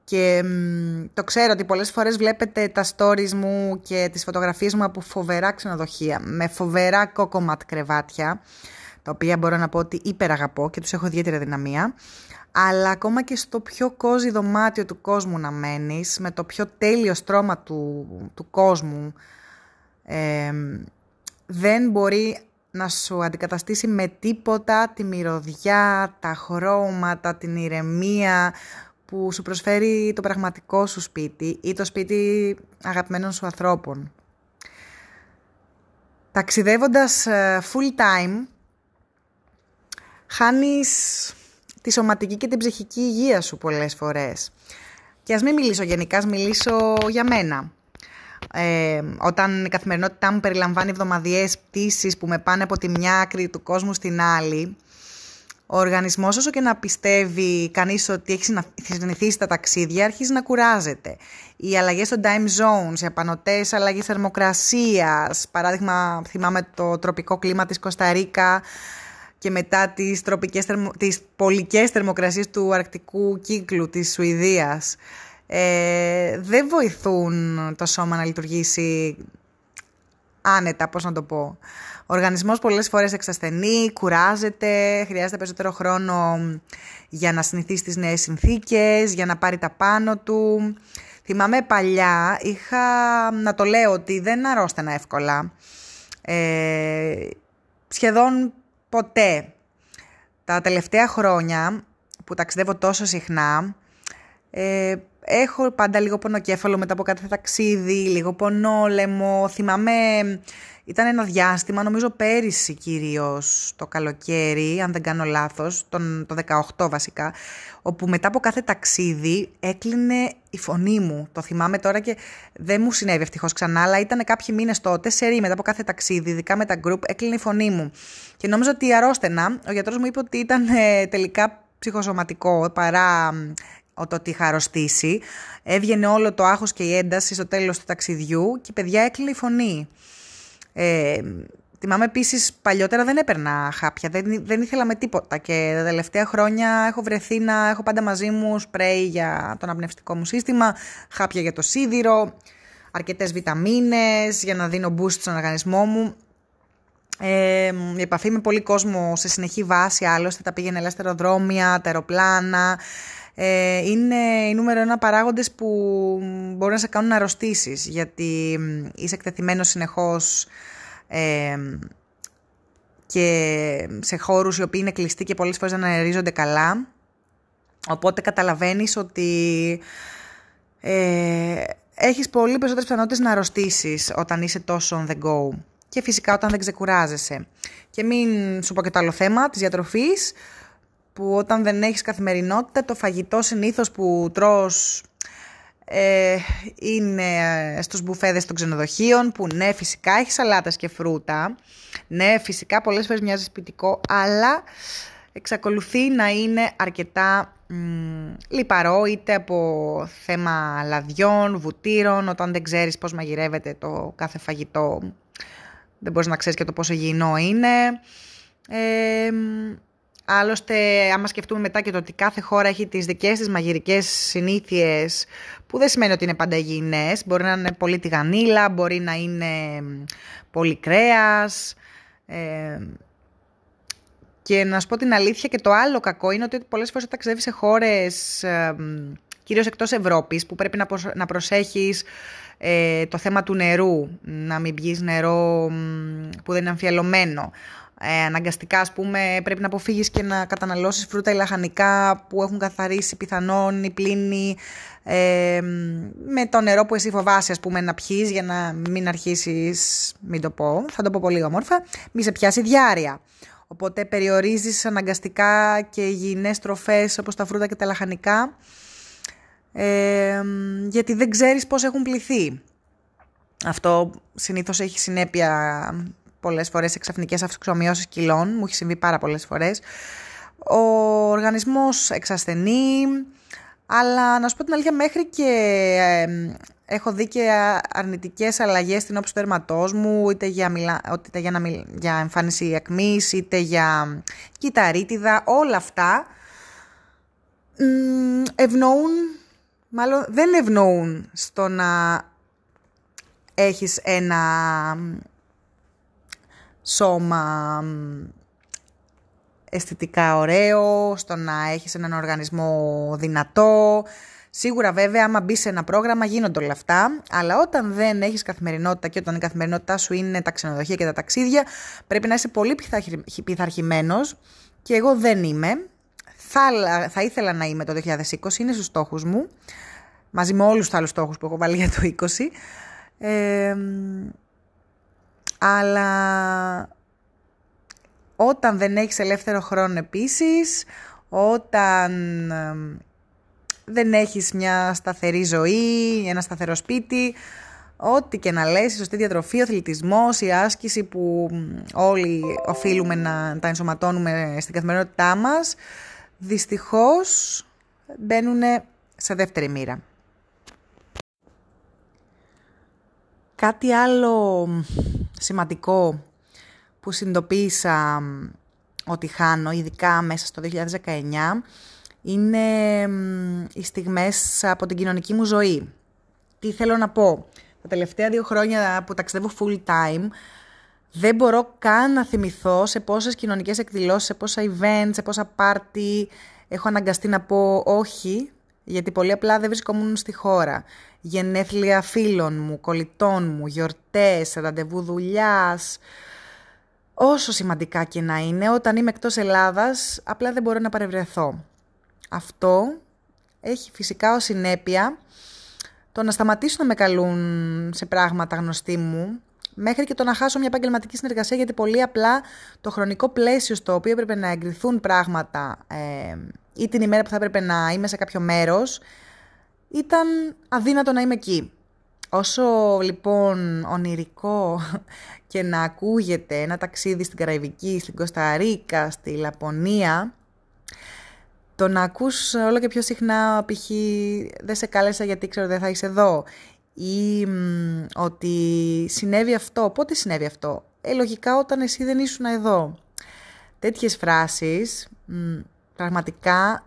Και 0.09 0.43
το 1.13 1.23
ξέρω 1.23 1.51
ότι 1.51 1.65
πολλές 1.65 1.91
φορές 1.91 2.17
βλέπετε 2.17 2.67
τα 2.67 2.85
stories 2.95 3.31
μου 3.33 3.79
και 3.83 4.09
τις 4.11 4.23
φωτογραφίες 4.23 4.73
μου 4.73 4.83
από 4.83 5.01
φοβερά 5.01 5.51
ξενοδοχεία, 5.51 6.19
με 6.23 6.47
φοβερά 6.47 7.05
κόκοματ 7.05 7.61
κρεβάτια, 7.65 8.41
τα 9.01 9.11
οποία 9.11 9.37
μπορώ 9.37 9.57
να 9.57 9.69
πω 9.69 9.79
ότι 9.79 10.01
υπεραγαπώ 10.03 10.69
και 10.69 10.81
τους 10.81 10.93
έχω 10.93 11.05
ιδιαίτερη 11.05 11.37
δυναμία. 11.37 11.93
Αλλά 12.51 12.89
ακόμα 12.89 13.23
και 13.23 13.35
στο 13.35 13.59
πιο 13.59 13.91
κόζι 13.91 14.29
δωμάτιο 14.29 14.85
του 14.85 15.01
κόσμου 15.01 15.39
να 15.39 15.51
μένεις, 15.51 16.19
με 16.19 16.31
το 16.31 16.43
πιο 16.43 16.65
τέλειο 16.77 17.13
στρώμα 17.13 17.57
του, 17.57 18.07
του 18.33 18.49
κόσμου, 18.49 19.13
δεν 21.45 21.89
μπορεί 21.89 22.37
να 22.71 22.87
σου 22.87 23.23
αντικαταστήσει 23.23 23.87
με 23.87 24.07
τίποτα 24.19 24.91
τη 24.95 25.03
μυρωδιά, 25.03 26.15
τα 26.19 26.33
χρώματα, 26.33 27.35
την 27.35 27.55
ηρεμία 27.55 28.53
που 29.07 29.31
σου 29.31 29.41
προσφέρει 29.41 30.13
το 30.15 30.21
πραγματικό 30.21 30.85
σου 30.85 31.01
σπίτι 31.01 31.59
ή 31.61 31.73
το 31.73 31.85
σπίτι 31.85 32.55
αγαπημένων 32.83 33.31
σου 33.31 33.45
ανθρώπων. 33.45 34.11
Ταξιδεύοντας 36.31 37.25
ε, 37.25 37.61
full 37.73 37.99
time, 38.01 38.47
χάνεις 40.27 41.33
τη 41.81 41.91
σωματική 41.91 42.35
και 42.35 42.47
την 42.47 42.59
ψυχική 42.59 42.99
υγεία 42.99 43.41
σου 43.41 43.57
πολλές 43.57 43.95
φορές. 43.95 44.51
Και 45.23 45.33
ας 45.33 45.41
μην 45.41 45.53
μιλήσω 45.53 45.83
γενικά, 45.83 46.17
ας 46.17 46.25
μιλήσω 46.25 46.95
για 47.09 47.23
μένα. 47.23 47.71
Ε, 48.53 49.01
όταν 49.17 49.65
η 49.65 49.69
καθημερινότητά 49.69 50.31
μου 50.31 50.39
περιλαμβάνει 50.39 50.89
εβδομαδιαίες 50.89 51.57
πτήσεις 51.59 52.17
που 52.17 52.27
με 52.27 52.39
πάνε 52.39 52.63
από 52.63 52.77
τη 52.77 52.89
μια 52.89 53.19
άκρη 53.19 53.49
του 53.49 53.63
κόσμου 53.63 53.93
στην 53.93 54.21
άλλη, 54.21 54.75
ο 55.69 55.77
οργανισμός 55.77 56.37
όσο 56.37 56.49
και 56.49 56.59
να 56.61 56.75
πιστεύει 56.75 57.69
κανείς 57.69 58.09
ότι 58.09 58.33
έχει 58.33 58.53
συνηθίσει 58.81 59.37
τα 59.37 59.47
ταξίδια 59.47 60.05
αρχίζει 60.05 60.33
να 60.33 60.41
κουράζεται. 60.41 61.17
Οι 61.55 61.77
αλλαγές 61.77 62.07
στο 62.07 62.17
time 62.23 62.45
zones, 62.45 62.99
οι 62.99 63.05
απανοτές 63.05 63.73
αλλαγές 63.73 64.05
θερμοκρασίας, 64.05 65.47
παράδειγμα 65.51 66.21
θυμάμαι 66.27 66.67
το 66.73 66.97
τροπικό 66.97 67.37
κλίμα 67.37 67.65
της 67.65 67.79
Κωνσταντίνα 67.79 68.61
και 69.37 69.49
μετά 69.49 69.89
τις, 69.89 70.21
τροπικές, 70.21 70.65
τις 70.97 71.21
πολικές 71.35 71.89
θερμοκρασίες 71.89 72.49
του 72.49 72.73
αρκτικού 72.73 73.39
κύκλου 73.39 73.89
της 73.89 74.13
Σουηδίας 74.13 74.95
ε, 75.47 76.39
δεν 76.39 76.67
βοηθούν 76.69 77.75
το 77.77 77.85
σώμα 77.85 78.15
να 78.15 78.25
λειτουργήσει 78.25 79.17
άνετα, 80.41 80.87
πώς 80.87 81.03
να 81.03 81.11
το 81.11 81.21
πω. 81.23 81.57
Ο 82.09 82.13
οργανισμός 82.13 82.59
πολλές 82.59 82.89
φορές 82.89 83.13
εξασθενεί, 83.13 83.91
κουράζεται, 83.93 85.03
χρειάζεται 85.07 85.37
περισσότερο 85.37 85.71
χρόνο 85.71 86.39
για 87.09 87.33
να 87.33 87.41
συνηθίσει 87.41 87.83
τις 87.83 87.95
νέες 87.95 88.21
συνθήκες, 88.21 89.13
για 89.13 89.25
να 89.25 89.37
πάρει 89.37 89.57
τα 89.57 89.69
πάνω 89.69 90.17
του. 90.17 90.73
Θυμάμαι 91.23 91.61
παλιά, 91.61 92.37
είχα 92.41 92.81
να 93.31 93.53
το 93.53 93.63
λέω 93.63 93.91
ότι 93.91 94.19
δεν 94.19 94.47
αρρώστενα 94.47 94.93
εύκολα. 94.93 95.51
Ε, 96.21 97.27
σχεδόν 97.87 98.53
ποτέ. 98.89 99.53
Τα 100.43 100.61
τελευταία 100.61 101.07
χρόνια 101.07 101.83
που 102.25 102.33
ταξιδεύω 102.33 102.75
τόσο 102.75 103.05
συχνά, 103.05 103.75
ε, 104.49 104.95
έχω 105.19 105.71
πάντα 105.71 105.99
λίγο 105.99 106.17
πονοκέφαλο 106.17 106.77
μετά 106.77 106.93
από 106.93 107.03
κάθε 107.03 107.27
ταξίδι, 107.27 108.07
λίγο 108.07 108.33
πονόλεμο. 108.33 109.47
Θυμάμαι, 109.47 109.91
ήταν 110.87 111.07
ένα 111.07 111.23
διάστημα, 111.23 111.83
νομίζω 111.83 112.09
πέρυσι 112.09 112.73
κυρίως 112.73 113.73
το 113.75 113.87
καλοκαίρι, 113.87 114.81
αν 114.81 114.91
δεν 114.91 115.01
κάνω 115.01 115.23
λάθος, 115.23 115.85
τον, 115.89 116.25
το 116.27 116.35
18 116.77 116.89
βασικά, 116.89 117.33
όπου 117.81 118.07
μετά 118.07 118.27
από 118.27 118.39
κάθε 118.39 118.61
ταξίδι 118.61 119.49
έκλεινε 119.59 120.33
η 120.49 120.57
φωνή 120.57 120.99
μου. 120.99 121.27
Το 121.31 121.41
θυμάμαι 121.41 121.77
τώρα 121.77 121.99
και 121.99 122.17
δεν 122.53 122.81
μου 122.81 122.91
συνέβη 122.91 123.21
ευτυχώς 123.21 123.53
ξανά, 123.53 123.83
αλλά 123.83 123.99
ήταν 123.99 124.23
κάποιοι 124.23 124.55
μήνες 124.57 124.81
τότε, 124.81 125.09
σε 125.09 125.25
μετά 125.25 125.53
από 125.53 125.61
κάθε 125.61 125.83
ταξίδι, 125.83 126.29
ειδικά 126.29 126.55
με 126.55 126.65
τα 126.65 126.79
group, 126.87 126.99
έκλεινε 127.05 127.35
η 127.35 127.39
φωνή 127.39 127.69
μου. 127.69 127.91
Και 128.37 128.47
νόμιζα 128.47 128.69
ότι 128.69 128.93
αρρώστενα. 128.93 129.59
Ο 129.67 129.71
γιατρός 129.71 129.97
μου 129.97 130.05
είπε 130.05 130.19
ότι 130.19 130.37
ήταν 130.37 130.67
ε, 130.67 131.07
τελικά 131.07 131.63
ψυχοσωματικό 131.79 132.71
παρά 132.73 133.33
το 133.93 134.15
ότι 134.15 134.29
είχα 134.29 134.45
αρρωστήσει. 134.45 135.21
Έβγαινε 135.63 136.07
όλο 136.07 136.33
το 136.33 136.43
άγχος 136.43 136.73
και 136.73 136.83
η 136.83 136.95
ένταση 136.95 137.33
στο 137.33 137.47
τέλος 137.47 137.79
του 137.79 137.85
ταξιδιού 137.85 138.59
και 138.61 138.73
παιδιά 138.73 139.01
έκλεινε 139.01 139.29
η 139.29 139.33
φωνή. 139.33 139.87
Ε, 140.79 141.21
θυμάμαι 141.79 142.05
επίσης 142.05 142.53
παλιότερα 142.53 143.03
δεν 143.03 143.17
έπαιρνα 143.17 143.71
χάπια, 143.73 144.09
δεν, 144.09 144.45
δεν 144.45 144.61
ήθελα 144.61 144.85
με 144.85 144.95
τίποτα 144.95 145.37
και 145.37 145.73
τα 145.77 145.83
τελευταία 145.83 146.25
χρόνια 146.25 146.85
έχω 146.89 147.01
βρεθεί 147.01 147.39
να 147.39 147.69
έχω 147.69 147.83
πάντα 147.83 148.01
μαζί 148.01 148.29
μου 148.29 148.59
σπρέι 148.59 149.05
για 149.05 149.55
το 149.59 149.65
αναπνευστικό 149.65 150.15
μου 150.15 150.25
σύστημα, 150.25 150.75
χάπια 151.09 151.41
για 151.41 151.53
το 151.53 151.61
σίδηρο, 151.61 152.37
αρκετές 152.91 153.33
βιταμίνες 153.33 154.43
για 154.43 154.55
να 154.55 154.67
δίνω 154.67 154.95
boost 154.99 155.11
στον 155.11 155.35
οργανισμό 155.35 155.85
μου. 155.85 156.15
Ε, 157.19 157.71
η 157.95 158.01
επαφή 158.01 158.31
με 158.31 158.39
πολύ 158.39 158.61
κόσμο 158.61 159.15
σε 159.15 159.27
συνεχή 159.27 159.63
βάση, 159.63 160.05
άλλωστε 160.05 160.43
τα 160.43 160.53
πήγαινε 160.53 160.79
ελεύθερα 160.79 161.13
δρόμια, 161.13 161.79
τα 161.83 161.89
αεροπλάνα, 161.89 162.79
ε, 163.39 163.77
είναι 163.77 164.15
οι 164.49 164.53
νούμερο 164.53 164.79
ένα 164.79 164.97
παράγοντες 164.97 165.51
που 165.51 165.67
μπορούν 166.55 166.73
να 166.73 166.79
σε 166.79 166.87
κάνουν 166.87 167.09
να 167.09 167.15
αρρωστήσεις 167.15 167.85
γιατί 167.87 168.59
είσαι 168.95 169.15
εκτεθειμένος 169.15 169.67
συνεχώς 169.67 170.47
ε, 171.07 171.57
και 173.05 173.89
σε 174.01 174.17
χώρους 174.17 174.57
οι 174.57 174.61
οποίοι 174.61 174.79
είναι 174.83 174.91
κλειστοί 174.91 175.23
και 175.23 175.35
πολλές 175.35 175.57
φορές 175.57 175.73
δεν 175.73 175.83
αερίζονται 175.83 176.31
καλά. 176.31 176.87
Οπότε 177.89 178.21
καταλαβαίνεις 178.21 178.97
ότι 178.97 179.79
ε, 180.81 181.63
έχεις 181.95 182.29
πολύ 182.29 182.57
περισσότερες 182.57 182.83
πιθανότητες 182.83 183.19
να 183.19 183.31
αρρωστήσεις 183.31 184.13
όταν 184.15 184.41
είσαι 184.41 184.59
τόσο 184.59 185.05
on 185.05 185.11
the 185.11 185.15
go. 185.15 185.57
Και 185.89 186.01
φυσικά 186.01 186.33
όταν 186.33 186.49
δεν 186.49 186.59
ξεκουράζεσαι. 186.59 187.47
Και 187.89 188.03
μην 188.03 188.29
σου 188.63 188.73
πω 188.73 188.81
και 188.81 188.89
το 188.89 188.99
άλλο 188.99 189.11
θέμα 189.11 189.49
της 189.49 189.59
διατροφής 189.59 190.33
που 191.17 191.35
όταν 191.35 191.63
δεν 191.63 191.83
έχεις 191.83 192.01
καθημερινότητα 192.01 192.85
το 192.85 192.95
φαγητό 192.95 193.41
συνήθως 193.41 193.91
που 193.91 194.29
τρως 194.33 195.03
ε, 195.85 196.37
είναι 196.75 197.31
στους 197.81 198.01
μπουφέδες 198.01 198.45
των 198.45 198.55
ξενοδοχείων 198.55 199.31
που 199.31 199.47
ναι 199.55 199.73
φυσικά 199.73 200.11
έχει 200.11 200.31
σαλάτας 200.31 200.75
και 200.75 200.87
φρούτα. 200.87 201.55
Ναι 202.07 202.39
φυσικά 202.39 202.81
πολλές 202.81 203.05
φορές 203.05 203.21
μοιάζει 203.21 203.43
σπιτικό 203.43 204.01
αλλά 204.09 204.63
εξακολουθεί 205.31 206.09
να 206.09 206.27
είναι 206.29 206.71
αρκετά 206.75 207.53
μ, 207.67 207.75
λιπαρό 208.49 209.05
είτε 209.05 209.33
από 209.33 210.09
θέμα 210.25 210.83
λαδιών, 210.85 211.59
βουτύρων 211.59 212.29
όταν 212.29 212.51
δεν 212.51 212.63
ξέρεις 212.63 212.97
πώς 212.97 213.13
μαγειρεύεται 213.13 213.75
το 213.79 214.13
κάθε 214.15 214.37
φαγητό 214.37 214.99
δεν 215.99 216.11
μπορείς 216.11 216.27
να 216.27 216.35
ξέρεις 216.35 216.57
και 216.57 216.65
το 216.65 216.73
πόσο 216.73 216.93
υγιεινό 216.93 217.37
είναι. 217.37 217.67
Ε, 218.69 219.29
Άλλωστε, 220.29 220.75
άμα 221.11 221.27
σκεφτούμε 221.27 221.59
μετά 221.59 221.81
και 221.81 221.91
το 221.91 221.97
ότι 221.97 222.13
κάθε 222.13 222.41
χώρα 222.41 222.67
έχει 222.67 222.87
τις 222.87 223.05
δικές 223.05 223.39
της 223.39 223.49
μαγειρικές 223.49 224.07
συνήθειες, 224.07 225.25
που 225.67 225.77
δεν 225.77 225.89
σημαίνει 225.89 226.11
ότι 226.11 226.23
είναι 226.23 226.33
πάντα 226.33 226.55
υγιεινές, 226.55 227.23
μπορεί 227.25 227.43
να 227.43 227.51
είναι 227.51 227.71
πολύ 227.71 227.99
τηγανίλα, 227.99 228.69
μπορεί 228.69 228.99
να 228.99 229.13
είναι 229.13 229.81
πολύ 230.51 230.75
κρέας. 230.75 231.75
Ε, 232.25 232.79
και 234.41 234.63
να 234.63 234.79
σου 234.79 234.87
πω 234.87 234.97
την 234.97 235.13
αλήθεια 235.13 235.49
και 235.49 235.59
το 235.59 235.71
άλλο 235.71 235.99
κακό 235.99 236.31
είναι 236.31 236.43
ότι 236.43 236.59
πολλές 236.69 236.87
φορές 236.91 237.03
όταν 237.03 237.09
ταξιδεύεις 237.09 237.43
σε 237.43 237.51
χώρες, 237.51 238.43
ε, 238.43 238.75
κυρίως 239.43 239.65
εκτός 239.65 239.91
Ευρώπης, 239.91 240.45
που 240.45 240.55
πρέπει 240.55 240.77
να, 240.77 240.87
να 241.15 241.25
προσέχεις 241.25 242.03
ε, 242.57 243.05
το 243.05 243.17
θέμα 243.17 243.43
του 243.43 243.55
νερού, 243.55 244.09
να 244.21 244.59
μην 244.59 244.73
πιείς 244.73 245.01
νερό 245.01 245.71
που 246.43 246.51
δεν 246.51 246.61
είναι 246.61 246.69
αμφιαλωμένο, 246.69 247.51
ε, 248.01 248.23
αναγκαστικά 248.25 248.79
ας 248.79 248.93
πούμε 248.93 249.39
πρέπει 249.43 249.61
να 249.61 249.67
αποφύγεις 249.67 250.09
και 250.09 250.23
να 250.23 250.45
καταναλώσεις 250.45 251.05
φρούτα 251.05 251.31
ή 251.31 251.33
λαχανικά 251.33 252.25
που 252.29 252.41
έχουν 252.41 252.59
καθαρίσει 252.59 253.15
πιθανόν 253.15 253.83
ή 253.83 253.89
πλήνη 253.89 254.57
ε, 255.03 255.59
με 256.27 256.45
το 256.49 256.61
νερό 256.61 256.85
που 256.85 256.95
εσύ 256.95 257.09
φοβάσαι 257.09 257.51
ας 257.51 257.59
πούμε 257.59 257.81
να 257.81 257.93
πιείς 257.93 258.31
για 258.31 258.43
να 258.43 258.73
μην 258.89 259.07
αρχίσεις, 259.07 260.13
μην 260.19 260.41
το 260.41 260.49
πω, 260.49 260.85
θα 260.91 261.03
το 261.03 261.09
πω 261.09 261.19
πολύ 261.19 261.43
όμορφα, 261.43 261.83
μη 262.11 262.23
σε 262.23 262.31
πιάσει 262.31 262.61
διάρρεια. 262.61 263.21
Οπότε 263.67 264.05
περιορίζεις 264.05 264.85
αναγκαστικά 264.85 265.81
και 265.81 266.01
υγιεινές 266.01 266.59
τροφές 266.59 267.17
όπως 267.17 267.35
τα 267.35 267.45
φρούτα 267.45 267.67
και 267.67 267.75
τα 267.75 267.85
λαχανικά 267.85 268.57
ε, 269.73 270.41
γιατί 270.87 271.13
δεν 271.13 271.29
ξέρεις 271.29 271.67
πώς 271.67 271.83
έχουν 271.83 272.01
πληθεί. 272.01 272.61
Αυτό 273.65 274.11
συνήθως 274.35 274.79
έχει 274.79 274.99
συνέπεια 274.99 275.89
πολλές 276.47 276.69
φορές 276.69 276.95
εξαφνικέ 276.95 277.35
αυξομοιώσεις 277.43 278.07
κιλών, 278.07 278.55
μου 278.57 278.63
έχει 278.65 278.75
συμβεί 278.75 278.95
πάρα 278.95 279.17
πολλές 279.17 279.45
φορές. 279.45 279.81
Ο 280.57 280.79
οργανισμός 281.29 282.09
εξασθενεί, 282.09 283.05
αλλά 283.85 284.39
να 284.39 284.47
σου 284.47 284.55
πω 284.55 284.63
την 284.63 284.73
αλήθεια, 284.73 284.91
μέχρι 284.91 285.25
και 285.25 285.51
έχω 286.85 287.11
δει 287.11 287.27
και 287.27 287.49
αρνητικές 287.93 288.59
αλλαγές 288.59 289.01
στην 289.01 289.17
όψη 289.17 289.33
του 289.33 289.39
δερματός 289.39 289.93
μου, 289.93 290.29
είτε 290.29 290.45
για, 290.45 290.69
μιλα... 290.69 291.01
είτε 291.25 291.39
για, 291.39 291.51
να 291.51 291.61
για 291.99 292.15
εμφάνιση 292.15 292.75
ακμής, 292.75 293.31
είτε 293.31 293.57
για 293.57 294.21
κυταρίτιδα, 294.57 295.41
όλα 295.45 295.77
αυτά 295.77 296.27
ευνοούν, 298.55 299.11
μάλλον 299.89 300.25
δεν 300.29 300.53
ευνοούν 300.53 301.29
στο 301.33 301.67
να 301.67 302.21
έχεις 303.53 303.99
ένα 304.03 304.37
σώμα 306.87 307.83
αισθητικά 309.69 310.37
ωραίο, 310.37 311.13
στο 311.17 311.35
να 311.35 311.69
έχεις 311.71 311.95
έναν 311.95 312.13
οργανισμό 312.13 313.15
δυνατό. 313.19 314.03
Σίγουρα 314.49 314.91
βέβαια 314.91 315.25
άμα 315.25 315.41
μπει 315.41 315.55
σε 315.55 315.69
ένα 315.69 315.83
πρόγραμμα 315.83 316.25
γίνονται 316.25 316.63
όλα 316.63 316.71
αυτά, 316.71 317.21
αλλά 317.31 317.59
όταν 317.59 317.93
δεν 317.93 318.21
έχεις 318.21 318.41
καθημερινότητα 318.41 319.07
και 319.07 319.19
όταν 319.19 319.35
η 319.35 319.39
καθημερινότητά 319.39 319.97
σου 319.97 320.13
είναι 320.13 320.41
τα 320.41 320.51
ξενοδοχεία 320.51 320.95
και 320.95 321.05
τα 321.05 321.13
ταξίδια, 321.13 321.63
πρέπει 322.07 322.27
να 322.27 322.33
είσαι 322.33 322.47
πολύ 322.47 322.75
πειθαρχημένος 323.43 324.37
και 324.81 324.95
εγώ 324.95 325.15
δεν 325.15 325.43
είμαι. 325.43 325.69
Θα, 326.35 326.61
θα 327.09 327.21
ήθελα 327.21 327.53
να 327.53 327.65
είμαι 327.65 327.85
το 327.85 327.93
2020, 327.93 328.57
είναι 328.59 328.73
στους 328.73 328.85
στόχους 328.85 329.23
μου, 329.23 329.47
μαζί 330.29 330.53
με 330.53 330.63
όλους 330.63 330.85
τους 330.85 330.97
άλλους 330.97 331.09
στόχους 331.09 331.37
που 331.37 331.45
έχω 331.45 331.57
βάλει 331.57 331.75
για 331.75 331.89
το 331.89 332.01
20. 332.01 332.51
Αλλά 335.57 336.89
όταν 338.35 338.77
δεν 338.77 338.97
έχεις 338.97 339.19
ελεύθερο 339.19 339.59
χρόνο 339.59 339.97
επίσης, 339.97 340.83
όταν 341.29 342.11
δεν 343.85 344.13
έχεις 344.13 344.51
μια 344.51 344.93
σταθερή 344.93 345.43
ζωή, 345.43 346.27
ένα 346.27 346.41
σταθερό 346.41 346.75
σπίτι, 346.75 347.35
ό,τι 347.97 348.37
και 348.37 348.51
να 348.51 348.65
λες, 348.65 348.93
η 348.93 348.97
σωστή 348.97 349.15
διατροφή, 349.15 349.59
ο 349.59 349.63
αθλητισμός, 349.63 350.41
η 350.41 350.51
άσκηση 350.51 351.03
που 351.03 351.49
όλοι 351.93 352.41
οφείλουμε 352.65 353.15
να 353.15 353.57
τα 353.59 353.67
ενσωματώνουμε 353.67 354.57
στην 354.59 354.73
καθημερινότητά 354.73 355.35
μας, 355.35 355.75
δυστυχώς 356.37 357.61
μπαίνουν 358.17 358.61
σε 359.15 359.33
δεύτερη 359.33 359.69
μοίρα. 359.69 360.01
Κάτι 363.57 363.91
άλλο 363.91 364.67
σημαντικό 365.39 366.23
που 366.99 367.11
συνειδητοποίησα 367.11 368.23
ότι 369.05 369.27
χάνω, 369.27 369.71
ειδικά 369.71 370.21
μέσα 370.21 370.45
στο 370.45 370.61
2019, 370.63 371.63
είναι 372.21 373.01
οι 373.73 373.83
στιγμές 373.83 374.63
από 374.63 374.85
την 374.85 374.97
κοινωνική 374.97 375.33
μου 375.33 375.43
ζωή. 375.43 375.93
Τι 376.59 376.71
θέλω 376.71 376.97
να 376.97 377.09
πω; 377.09 377.45
Τα 377.81 377.87
τελευταία 377.87 378.29
δύο 378.29 378.43
χρόνια 378.43 379.03
που 379.05 379.13
ταξιδεύω 379.13 379.51
full 379.59 379.79
time, 379.85 380.27
δεν 381.11 381.35
μπορώ 381.35 381.75
καν 381.79 382.13
να 382.13 382.25
θυμηθώ 382.25 382.85
σε 382.85 382.99
πόσες 382.99 383.35
κοινωνικές 383.35 383.77
εκδηλώσεις, 383.77 384.23
σε 384.23 384.33
πόσα 384.33 384.61
events, 384.61 385.09
σε 385.11 385.21
πόσα 385.21 385.49
party 385.55 386.25
έχω 386.67 386.87
αναγκαστεί 386.87 387.27
να 387.27 387.41
πω 387.41 387.83
όχι, 387.85 388.51
γιατί 388.89 389.11
πολύ 389.11 389.31
απλά 389.31 389.59
δεν 389.59 389.69
βρισκόμουν 389.69 390.15
στη 390.15 390.33
χώρα. 390.33 390.83
Γενέθλια 391.21 392.01
φίλων 392.01 392.59
μου, 392.59 392.79
κολλητών 392.79 393.47
μου, 393.47 393.67
γιορτές, 393.67 394.53
ραντεβού 394.53 395.01
δουλειάς, 395.01 395.97
όσο 397.13 397.51
σημαντικά 397.51 398.03
και 398.03 398.21
να 398.21 398.37
είναι, 398.37 398.69
όταν 398.69 398.95
είμαι 398.95 399.09
εκτός 399.09 399.37
Ελλάδας, 399.37 400.19
απλά 400.23 400.53
δεν 400.53 400.63
μπορώ 400.63 400.79
να 400.79 400.89
παρευρεθώ. 400.89 401.63
Αυτό 402.29 402.93
έχει 403.61 403.91
φυσικά 403.93 404.35
ως 404.35 404.43
συνέπεια 404.43 405.17
το 406.11 406.23
να 406.23 406.31
σταματήσουν 406.31 406.77
να 406.79 406.85
με 406.85 406.93
καλούν 406.93 407.91
σε 407.93 408.05
πράγματα 408.05 408.55
γνωστοί 408.55 408.97
μου, 408.97 409.41
μέχρι 409.73 410.03
και 410.03 410.13
το 410.13 410.23
να 410.23 410.33
χάσω 410.33 410.59
μια 410.59 410.67
επαγγελματική 410.67 411.17
συνεργασία, 411.17 411.57
γιατί 411.57 411.73
πολύ 411.73 412.01
απλά 412.01 412.41
το 412.81 412.89
χρονικό 412.89 413.29
πλαίσιο 413.29 413.75
στο 413.75 413.93
οποίο 413.93 414.11
έπρεπε 414.11 414.35
να 414.35 414.47
εγκριθούν 414.51 414.99
πράγματα 414.99 415.77
ε, 415.87 416.35
ή 416.77 416.87
την 416.87 417.01
ημέρα 417.01 417.23
που 417.23 417.29
θα 417.29 417.35
έπρεπε 417.35 417.59
να 417.59 417.91
είμαι 417.93 418.07
σε 418.07 418.15
κάποιο 418.15 418.39
μέρος, 418.39 418.99
ήταν 419.87 420.27
αδύνατο 420.67 421.11
να 421.11 421.21
είμαι 421.21 421.33
εκεί. 421.33 421.71
Όσο 422.29 422.63
λοιπόν 423.01 423.83
ονειρικό 423.83 424.81
και 425.51 425.63
να 425.63 425.81
ακούγεται 425.81 426.61
ένα 426.61 426.77
ταξίδι 426.77 427.23
στην 427.23 427.37
Καραϊβική, 427.37 427.99
στην 427.99 428.15
Κωνσταντίνα, 428.15 429.09
στη 429.09 429.31
Λαπωνία, 429.31 430.33
το 431.75 431.87
να 431.87 432.01
ακούς 432.01 432.53
όλο 432.53 432.79
και 432.79 432.87
πιο 432.87 433.01
συχνά 433.01 433.65
π.χ. 433.65 433.89
δεν 434.63 434.75
σε 434.75 434.85
κάλεσα 434.85 435.23
γιατί 435.23 435.47
ξέρω 435.47 435.67
δεν 435.67 435.79
θα 435.79 435.89
είσαι 435.89 436.05
εδώ 436.05 436.43
ή 436.93 437.47
ότι 438.15 439.05
συνέβη 439.09 439.53
αυτό. 439.53 439.91
Πότε 439.95 440.13
συνέβη 440.13 440.45
αυτό; 440.45 440.85
Ε, 441.01 441.13
λογικά 441.13 441.57
όταν 441.57 441.81
εσύ 441.81 442.03
δεν 442.03 442.19
ήσουν 442.19 442.45
εδώ. 442.45 442.97
Τέτοιες 443.79 444.15
φράσεις 444.15 445.07
πραγματικά 445.97 446.85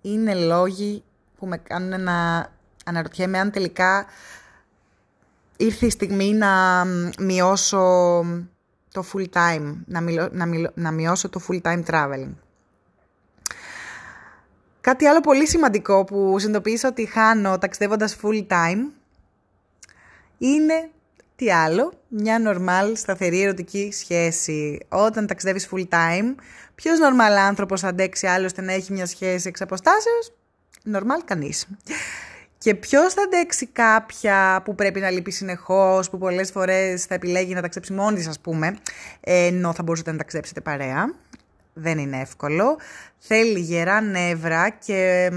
είναι 0.00 0.34
λόγοι 0.34 1.04
που 1.38 1.46
με 1.46 1.56
κάνουν 1.56 2.02
να 2.02 2.48
αναρωτιέμαι 2.84 3.38
αν 3.38 3.50
τελικά 3.50 4.06
ήρθε 5.56 5.86
η 5.86 5.90
στιγμή 5.90 6.32
να 6.32 6.84
μειώσω 7.18 7.78
το 8.92 9.04
full 9.12 9.26
time, 9.32 9.74
να, 9.86 10.00
να, 10.30 10.70
να 10.74 10.90
μειώσω 10.90 11.28
το 11.28 11.40
full 11.48 11.60
time 11.62 11.84
traveling. 11.84 12.32
Κάτι 14.80 15.06
άλλο 15.06 15.20
πολύ 15.20 15.46
σημαντικό 15.46 16.04
που 16.04 16.38
συνειδητοποίησα 16.38 16.88
ότι 16.88 17.06
χάνω 17.06 17.58
ταξιδεύοντας 17.58 18.16
full 18.22 18.46
time 18.46 18.78
είναι 20.38 20.90
τι 21.40 21.52
άλλο, 21.52 21.92
μια 22.08 22.40
normal 22.46 22.92
σταθερή 22.94 23.42
ερωτική 23.42 23.90
σχέση. 23.92 24.78
Όταν 24.88 25.26
ταξιδεύεις 25.26 25.68
full 25.70 25.88
time, 25.88 26.34
ποιος 26.74 26.98
normal 26.98 27.36
άνθρωπος 27.48 27.80
θα 27.80 27.88
αντέξει 27.88 28.26
άλλωστε 28.26 28.62
να 28.62 28.72
έχει 28.72 28.92
μια 28.92 29.06
σχέση 29.06 29.48
εξ 29.48 29.60
αποστάσεως; 29.60 30.32
Normal 30.92 31.24
κανείς. 31.24 31.66
Και 32.58 32.74
ποιος 32.74 33.14
θα 33.14 33.22
αντέξει 33.22 33.66
κάποια 33.66 34.62
που 34.64 34.74
πρέπει 34.74 35.00
να 35.00 35.10
λείπει 35.10 35.30
συνεχώς, 35.30 36.10
που 36.10 36.18
πολλές 36.18 36.50
φορές 36.50 37.04
θα 37.04 37.14
επιλέγει 37.14 37.54
να 37.54 37.60
ταξιδέψει 37.60 37.92
μόνη 37.92 38.20
τη, 38.20 38.28
ας 38.28 38.40
πούμε, 38.40 38.76
ενώ 39.20 39.72
θα 39.72 39.82
μπορούσατε 39.82 40.10
να 40.10 40.16
ταξιδέψετε 40.16 40.60
παρέα. 40.60 41.14
Δεν 41.72 41.98
είναι 41.98 42.20
εύκολο. 42.20 42.78
Θέλει 43.18 43.60
γερά 43.60 44.00
νεύρα 44.00 44.68
και 44.68 45.30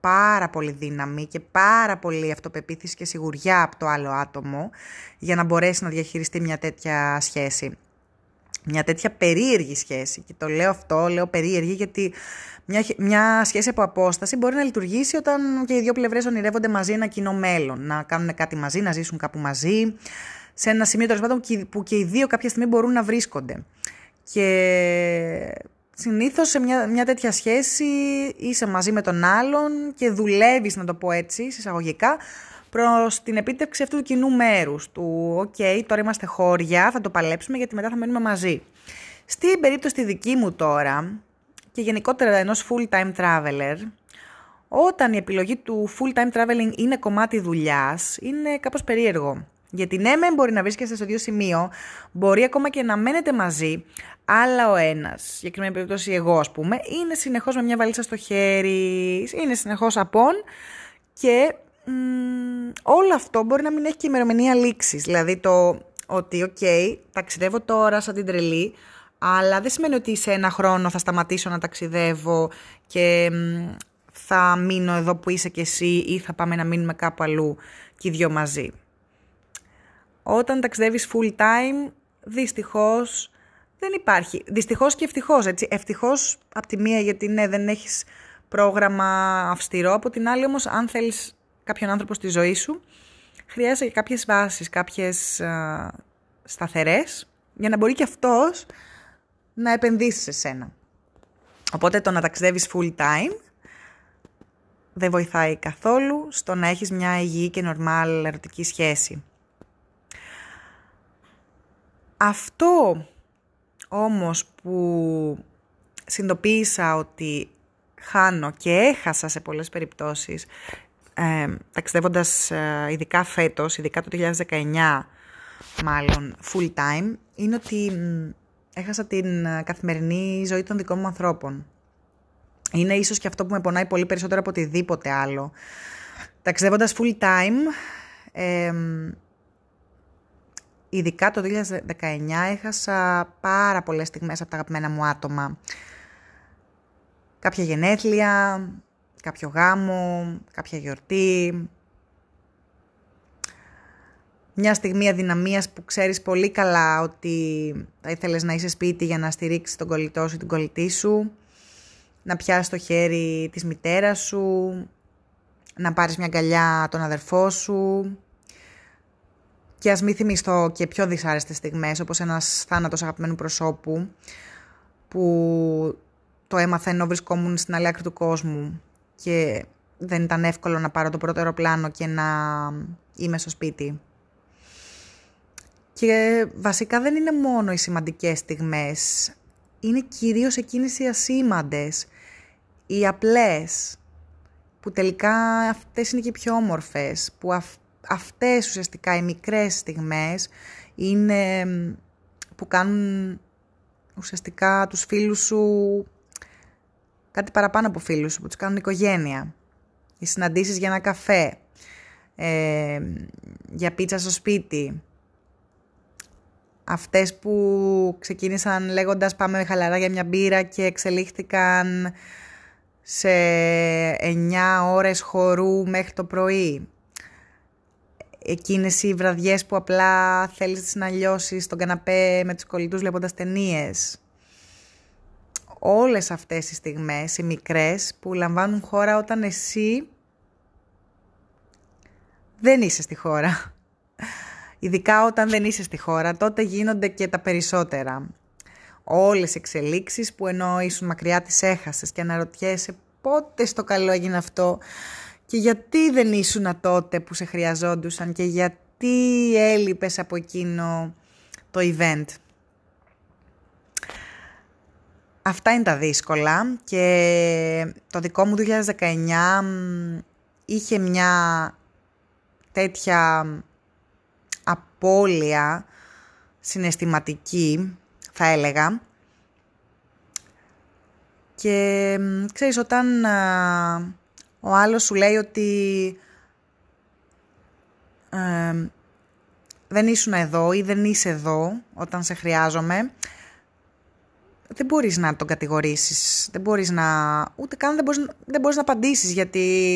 πάρα 0.00 0.48
πολύ 0.48 0.70
δύναμη 0.70 1.26
και 1.26 1.40
πάρα 1.40 1.96
πολύ 1.96 2.32
αυτοπεποίθηση 2.32 2.94
και 2.94 3.04
σιγουριά 3.04 3.62
από 3.62 3.76
το 3.76 3.86
άλλο 3.86 4.10
άτομο 4.10 4.70
για 5.18 5.34
να 5.34 5.44
μπορέσει 5.44 5.84
να 5.84 5.90
διαχειριστεί 5.90 6.40
μια 6.40 6.58
τέτοια 6.58 7.20
σχέση. 7.20 7.76
Μια 8.64 8.84
τέτοια 8.84 9.10
περίεργη 9.10 9.74
σχέση. 9.74 10.20
Και 10.26 10.34
το 10.38 10.48
λέω 10.48 10.70
αυτό, 10.70 11.08
λέω 11.08 11.26
περίεργη 11.26 11.72
γιατί 11.72 12.12
μια, 12.64 12.84
μια 12.96 13.44
σχέση 13.44 13.68
από 13.68 13.82
απόσταση 13.82 14.36
μπορεί 14.36 14.54
να 14.54 14.62
λειτουργήσει 14.62 15.16
όταν 15.16 15.64
και 15.66 15.74
οι 15.74 15.80
δύο 15.80 15.92
πλευρές 15.92 16.26
ονειρεύονται 16.26 16.68
μαζί 16.68 16.92
ένα 16.92 17.06
κοινό 17.06 17.32
μέλλον. 17.32 17.86
Να 17.86 18.02
κάνουν 18.02 18.34
κάτι 18.34 18.56
μαζί, 18.56 18.80
να 18.80 18.92
ζήσουν 18.92 19.18
κάπου 19.18 19.38
μαζί. 19.38 19.94
Σε 20.54 20.70
ένα 20.70 20.84
σημείο 20.84 21.06
τέλος 21.06 21.20
πάντων 21.20 21.40
που 21.68 21.82
και 21.82 21.96
οι 21.96 22.04
δύο 22.04 22.26
κάποια 22.26 22.48
στιγμή 22.48 22.68
μπορούν 22.68 22.92
να 22.92 23.02
βρίσκονται. 23.02 23.64
Και 24.32 25.54
συνήθως 26.00 26.48
σε 26.48 26.58
μια, 26.58 26.86
μια 26.86 27.04
τέτοια 27.04 27.32
σχέση 27.32 27.84
είσαι 28.36 28.66
μαζί 28.66 28.92
με 28.92 29.02
τον 29.02 29.24
άλλον 29.24 29.94
και 29.94 30.10
δουλεύεις, 30.10 30.76
να 30.76 30.84
το 30.84 30.94
πω 30.94 31.10
έτσι, 31.10 31.50
συσσαγωγικά, 31.50 32.16
προς 32.70 33.22
την 33.22 33.36
επίτευξη 33.36 33.82
αυτού 33.82 33.96
του 33.96 34.02
κοινού 34.02 34.30
μέρους. 34.30 34.92
Του, 34.92 35.36
OK, 35.38 35.82
τώρα 35.86 36.00
είμαστε 36.00 36.26
χώρια, 36.26 36.90
θα 36.90 37.00
το 37.00 37.10
παλέψουμε 37.10 37.56
γιατί 37.56 37.74
μετά 37.74 37.88
θα 37.88 37.96
μένουμε 37.96 38.20
μαζί. 38.20 38.62
Στην 39.24 39.60
περίπτωση 39.60 39.94
τη 39.94 40.04
δική 40.04 40.36
μου 40.36 40.52
τώρα, 40.52 41.20
και 41.72 41.80
γενικότερα 41.80 42.36
ενός 42.36 42.68
full-time 42.68 43.12
traveler, 43.16 43.76
όταν 44.68 45.12
η 45.12 45.16
επιλογή 45.16 45.56
του 45.56 45.88
full-time 45.88 46.36
traveling 46.36 46.72
είναι 46.76 46.96
κομμάτι 46.96 47.40
δουλειάς, 47.40 48.16
είναι 48.20 48.58
κάπως 48.58 48.84
περίεργο. 48.84 49.46
Γιατί 49.70 49.98
ναι, 49.98 50.16
μεν 50.16 50.34
μπορεί 50.34 50.52
να 50.52 50.62
βρίσκεστε 50.62 50.94
στο 50.94 51.04
ίδιο 51.04 51.18
σημείο, 51.18 51.70
μπορεί 52.12 52.44
ακόμα 52.44 52.70
και 52.70 52.82
να 52.82 52.96
μένετε 52.96 53.32
μαζί, 53.32 53.84
αλλά 54.24 54.70
ο 54.70 54.76
ένας, 54.76 55.22
συγκεκριμένη 55.36 55.72
περίπτωση 55.72 56.12
εγώ, 56.12 56.38
ας 56.38 56.50
πούμε, 56.50 56.76
είναι 57.02 57.14
συνεχώς 57.14 57.54
με 57.54 57.62
μια 57.62 57.76
βαλίτσα 57.76 58.02
στο 58.02 58.16
χέρι, 58.16 59.28
είναι 59.42 59.54
συνεχώς 59.54 59.96
απόν 59.96 60.32
και 61.12 61.54
μ, 61.84 62.70
όλο 62.82 63.14
αυτό 63.14 63.42
μπορεί 63.42 63.62
να 63.62 63.72
μην 63.72 63.84
έχει 63.84 63.96
και 63.96 64.06
ημερομηνία 64.06 64.54
λήξης. 64.54 65.02
Δηλαδή 65.02 65.36
το 65.36 65.80
ότι, 66.06 66.52
OK, 66.52 66.96
ταξιδεύω 67.12 67.60
τώρα 67.60 68.00
σαν 68.00 68.14
την 68.14 68.26
τρελή, 68.26 68.74
αλλά 69.18 69.60
δεν 69.60 69.70
σημαίνει 69.70 69.94
ότι 69.94 70.16
σε 70.16 70.32
ένα 70.32 70.50
χρόνο 70.50 70.90
θα 70.90 70.98
σταματήσω 70.98 71.50
να 71.50 71.58
ταξιδεύω 71.58 72.50
και 72.86 73.30
θα 74.12 74.56
μείνω 74.56 74.92
εδώ 74.92 75.16
που 75.16 75.30
είσαι 75.30 75.48
κι 75.48 75.60
εσύ 75.60 76.04
ή 76.06 76.18
θα 76.18 76.32
πάμε 76.32 76.56
να 76.56 76.64
μείνουμε 76.64 76.92
κάπου 76.92 77.22
αλλού 77.22 77.56
και 77.96 78.08
οι 78.08 78.10
δυο 78.10 78.30
μαζί. 78.30 78.72
Όταν 80.30 80.60
ταξιδεύεις 80.60 81.08
full 81.12 81.36
time, 81.36 81.92
δυστυχώς 82.20 83.30
δεν 83.78 83.92
υπάρχει. 83.94 84.44
Δυστυχώς 84.46 84.94
και 84.94 85.04
ευτυχώς, 85.04 85.46
έτσι. 85.46 85.68
Ευτυχώς 85.70 86.38
από 86.54 86.66
τη 86.66 86.76
μία 86.76 87.00
γιατί 87.00 87.28
ναι 87.28 87.48
δεν 87.48 87.68
έχεις 87.68 88.04
πρόγραμμα 88.48 89.40
αυστηρό, 89.50 89.92
από 89.92 90.10
την 90.10 90.28
άλλη 90.28 90.44
όμως 90.44 90.66
αν 90.66 90.88
θέλεις 90.88 91.36
κάποιον 91.64 91.90
άνθρωπο 91.90 92.14
στη 92.14 92.28
ζωή 92.28 92.54
σου, 92.54 92.80
χρειάζεται 93.46 93.90
κάποιες 93.90 94.24
βάσεις, 94.24 94.68
κάποιες 94.68 95.40
α, 95.40 95.90
σταθερές, 96.44 97.28
για 97.54 97.68
να 97.68 97.76
μπορεί 97.76 97.92
και 97.92 98.02
αυτός 98.02 98.66
να 99.54 99.72
επενδύσει 99.72 100.20
σε 100.20 100.32
σένα. 100.32 100.72
Οπότε 101.72 102.00
το 102.00 102.10
να 102.10 102.20
ταξιδεύεις 102.20 102.70
full 102.72 102.94
time 102.96 103.36
δεν 104.92 105.10
βοηθάει 105.10 105.56
καθόλου 105.56 106.26
στο 106.30 106.54
να 106.54 106.68
έχεις 106.68 106.90
μια 106.90 107.20
υγιή 107.20 107.50
και 107.50 107.62
νορμάλ 107.62 108.24
ερωτική 108.24 108.64
σχέση. 108.64 109.22
Αυτό 112.20 113.06
όμως 113.88 114.44
που 114.62 115.44
συνειδητοποίησα 116.06 116.96
ότι 116.96 117.50
χάνω 118.00 118.50
και 118.50 118.70
έχασα 118.70 119.28
σε 119.28 119.40
πολλές 119.40 119.68
περιπτώσεις 119.68 120.46
ε, 121.14 121.46
ταξιδεύοντας 121.72 122.50
ε, 122.50 122.86
ειδικά 122.90 123.24
φέτος, 123.24 123.78
ειδικά 123.78 124.02
το 124.02 124.08
2019 124.48 125.00
μάλλον 125.84 126.36
full 126.52 126.70
time, 126.74 127.14
είναι 127.34 127.54
ότι 127.54 127.92
έχασα 128.74 129.04
την 129.04 129.44
ε, 129.44 129.62
καθημερινή 129.64 130.44
ζωή 130.46 130.62
των 130.62 130.76
δικών 130.76 130.98
μου 130.98 131.06
ανθρώπων. 131.06 131.66
Είναι 132.72 132.94
ίσως 132.94 133.18
και 133.18 133.28
αυτό 133.28 133.46
που 133.46 133.54
με 133.54 133.60
πονάει 133.60 133.86
πολύ 133.86 134.06
περισσότερο 134.06 134.40
από 134.40 134.50
οτιδήποτε 134.50 135.10
άλλο. 135.10 135.52
Ταξιδεύοντας 136.42 136.94
full 136.98 137.18
time, 137.18 137.56
ε, 138.32 138.72
ειδικά 140.88 141.30
το 141.30 141.42
2019 141.44 141.70
έχασα 142.50 143.28
πάρα 143.40 143.82
πολλές 143.82 144.08
στιγμές 144.08 144.40
από 144.40 144.50
τα 144.50 144.56
αγαπημένα 144.56 144.88
μου 144.88 145.06
άτομα. 145.06 145.58
Κάποια 147.38 147.64
γενέθλια, 147.64 148.62
κάποιο 149.22 149.48
γάμο, 149.48 150.26
κάποια 150.52 150.78
γιορτή. 150.78 151.68
Μια 154.54 154.74
στιγμή 154.74 155.08
αδυναμίας 155.08 155.68
που 155.68 155.84
ξέρεις 155.84 156.22
πολύ 156.22 156.50
καλά 156.50 157.00
ότι 157.00 157.74
θα 158.00 158.10
ήθελες 158.10 158.42
να 158.42 158.52
είσαι 158.52 158.68
σπίτι 158.68 159.04
για 159.04 159.18
να 159.18 159.30
στηρίξεις 159.30 159.76
τον 159.76 159.88
κολλητό 159.88 160.28
σου 160.28 160.34
ή 160.34 160.38
την 160.38 160.48
κολλητή 160.48 160.90
σου. 160.90 161.30
Να 162.22 162.36
πιάσεις 162.36 162.68
το 162.68 162.78
χέρι 162.78 163.48
της 163.52 163.64
μητέρας 163.64 164.18
σου. 164.18 164.72
Να 165.76 165.92
πάρεις 165.92 166.16
μια 166.16 166.26
αγκαλιά 166.26 166.88
τον 166.90 167.00
αδερφό 167.00 167.50
σου 167.50 168.04
και 169.78 169.90
ας 169.90 170.02
μην 170.02 170.14
θυμιστώ 170.14 170.70
και 170.74 170.86
πιο 170.86 171.06
δυσάρεστες 171.06 171.56
στιγμές, 171.56 172.00
όπως 172.00 172.20
ένας 172.20 172.64
θάνατος 172.68 173.02
αγαπημένου 173.02 173.34
προσώπου, 173.34 174.08
που 175.08 175.98
το 176.48 176.56
έμαθα 176.56 176.90
ενώ 176.90 177.06
βρισκόμουν 177.06 177.56
στην 177.56 177.74
άλλη 177.74 177.86
άκρη 177.86 178.02
του 178.02 178.12
κόσμου 178.12 178.82
και 179.22 179.64
δεν 179.98 180.22
ήταν 180.22 180.44
εύκολο 180.44 180.78
να 180.78 180.90
πάρω 180.90 181.10
το 181.10 181.18
πρώτο 181.18 181.38
αεροπλάνο 181.38 181.90
και 181.90 182.06
να 182.06 182.24
είμαι 183.16 183.38
στο 183.38 183.50
σπίτι. 183.50 184.00
Και 185.92 186.46
βασικά 186.54 187.00
δεν 187.00 187.16
είναι 187.16 187.32
μόνο 187.32 187.72
οι 187.72 187.76
σημαντικές 187.76 188.38
στιγμές, 188.38 189.32
είναι 189.80 190.00
κυρίως 190.00 190.56
εκείνες 190.56 190.98
οι 190.98 191.06
ασήμαντες, 191.06 192.06
οι 192.86 193.06
απλές, 193.06 193.96
που 194.80 194.92
τελικά 194.92 195.58
αυτές 195.60 196.12
είναι 196.12 196.20
και 196.20 196.28
οι 196.28 196.32
πιο 196.32 196.54
όμορφες, 196.54 197.32
που 197.38 197.52
αυτές 197.52 197.78
ουσιαστικά 198.68 199.16
οι 199.16 199.22
μικρές 199.22 199.74
στιγμές 199.74 200.48
είναι 200.94 201.64
που 202.56 202.68
κάνουν 202.68 203.40
ουσιαστικά 204.14 204.86
τους 204.88 205.04
φίλους 205.04 205.38
σου 205.38 206.06
κάτι 207.30 207.50
παραπάνω 207.50 207.86
από 207.86 207.98
φίλους 207.98 208.32
σου, 208.32 208.40
που 208.40 208.46
τους 208.46 208.56
κάνουν 208.56 208.76
οικογένεια. 208.76 209.54
Οι 210.18 210.26
συναντήσεις 210.26 210.78
για 210.78 210.88
ένα 210.88 210.98
καφέ, 210.98 211.58
ε, 212.36 213.00
για 213.74 213.92
πίτσα 213.92 214.18
στο 214.18 214.30
σπίτι. 214.30 215.02
Αυτές 216.84 217.38
που 217.38 218.16
ξεκίνησαν 218.18 218.88
λέγοντας 218.88 219.36
πάμε 219.36 219.64
χαλαρά 219.64 219.98
για 219.98 220.10
μια 220.10 220.24
μπύρα 220.24 220.62
και 220.62 220.84
εξελίχθηκαν 220.84 222.12
σε 223.02 223.30
9 224.18 224.92
ώρες 224.92 225.20
χορού 225.20 225.88
μέχρι 225.88 226.12
το 226.12 226.24
πρωί 226.24 226.88
εκείνες 228.50 229.02
οι 229.02 229.14
βραδιές 229.14 229.66
που 229.66 229.76
απλά 229.76 230.46
θέλεις 230.48 230.94
να 230.94 231.08
λιώσεις 231.08 231.64
στον 231.64 231.78
καναπέ 231.78 232.42
με 232.44 232.54
τους 232.54 232.64
κολλητούς 232.64 233.00
βλέποντας 233.00 233.34
ταινίες. 233.34 234.18
Όλες 235.78 236.30
αυτές 236.30 236.70
οι 236.70 236.74
στιγμές, 236.74 237.38
οι 237.38 237.42
μικρές, 237.42 238.14
που 238.20 238.34
λαμβάνουν 238.34 238.80
χώρα 238.80 239.18
όταν 239.18 239.42
εσύ 239.42 240.08
δεν 242.60 242.82
είσαι 242.82 243.02
στη 243.02 243.14
χώρα. 243.14 243.72
Ειδικά 244.78 245.24
όταν 245.24 245.48
δεν 245.48 245.64
είσαι 245.64 245.82
στη 245.82 245.98
χώρα, 245.98 246.36
τότε 246.36 246.62
γίνονται 246.62 247.08
και 247.08 247.28
τα 247.28 247.38
περισσότερα. 247.38 248.28
Όλες 249.04 249.54
οι 249.54 249.58
εξελίξεις 249.58 250.34
που 250.34 250.46
ενώ 250.46 250.80
ήσουν 250.80 251.06
μακριά 251.06 251.42
τις 251.42 251.62
έχασες 251.62 252.12
και 252.12 252.20
αναρωτιέσαι 252.20 252.96
πότε 253.20 253.64
στο 253.64 253.84
καλό 253.84 254.12
έγινε 254.12 254.36
αυτό 254.36 254.78
και 255.48 255.56
γιατί 255.56 256.10
δεν 256.10 256.32
ήσουν 256.32 256.80
τότε 256.80 257.20
που 257.20 257.34
σε 257.34 257.44
χρειαζόντουσαν 257.44 258.32
και 258.32 258.42
γιατί 258.42 259.54
έλειπες 259.56 260.18
από 260.18 260.36
εκείνο 260.36 261.14
το 261.70 261.80
event; 261.82 262.24
Αυτά 265.42 265.72
είναι 265.72 265.82
τα 265.82 265.96
δύσκολα 265.96 266.78
και 266.84 267.94
το 268.10 268.18
δικό 268.18 268.46
μου 268.46 268.56
2019 268.98 269.64
είχε 270.64 270.98
μια 270.98 271.74
τέτοια 272.72 273.46
απώλεια 274.64 275.84
συναισθηματική, 276.60 277.96
θα 278.32 278.46
έλεγα. 278.46 279.00
Και 281.54 282.18
ξέρεις, 282.52 282.76
όταν 282.78 283.24
ο 284.68 284.74
άλλος 284.74 285.02
σου 285.02 285.14
λέει 285.14 285.36
ότι 285.36 286.18
δεν 289.88 290.06
ήσουν 290.06 290.32
εδώ 290.32 290.72
ή 290.72 290.82
δεν 290.82 291.04
είσαι 291.04 291.28
εδώ 291.28 291.72
όταν 291.94 292.22
σε 292.22 292.34
χρειάζομαι, 292.34 293.10
δεν 294.68 294.86
μπορείς 294.86 295.16
να 295.16 295.36
τον 295.36 295.46
κατηγορήσεις, 295.46 296.48
δεν 296.52 296.60
μπορείς 296.60 296.90
να... 296.90 297.04
ούτε 297.56 297.76
καν 297.76 297.94
δεν 297.94 298.04
μπορείς, 298.04 298.26
δεν 298.44 298.60
μπορείς 298.60 298.76
να 298.76 298.82
απαντήσεις 298.82 299.32
γιατί 299.32 299.94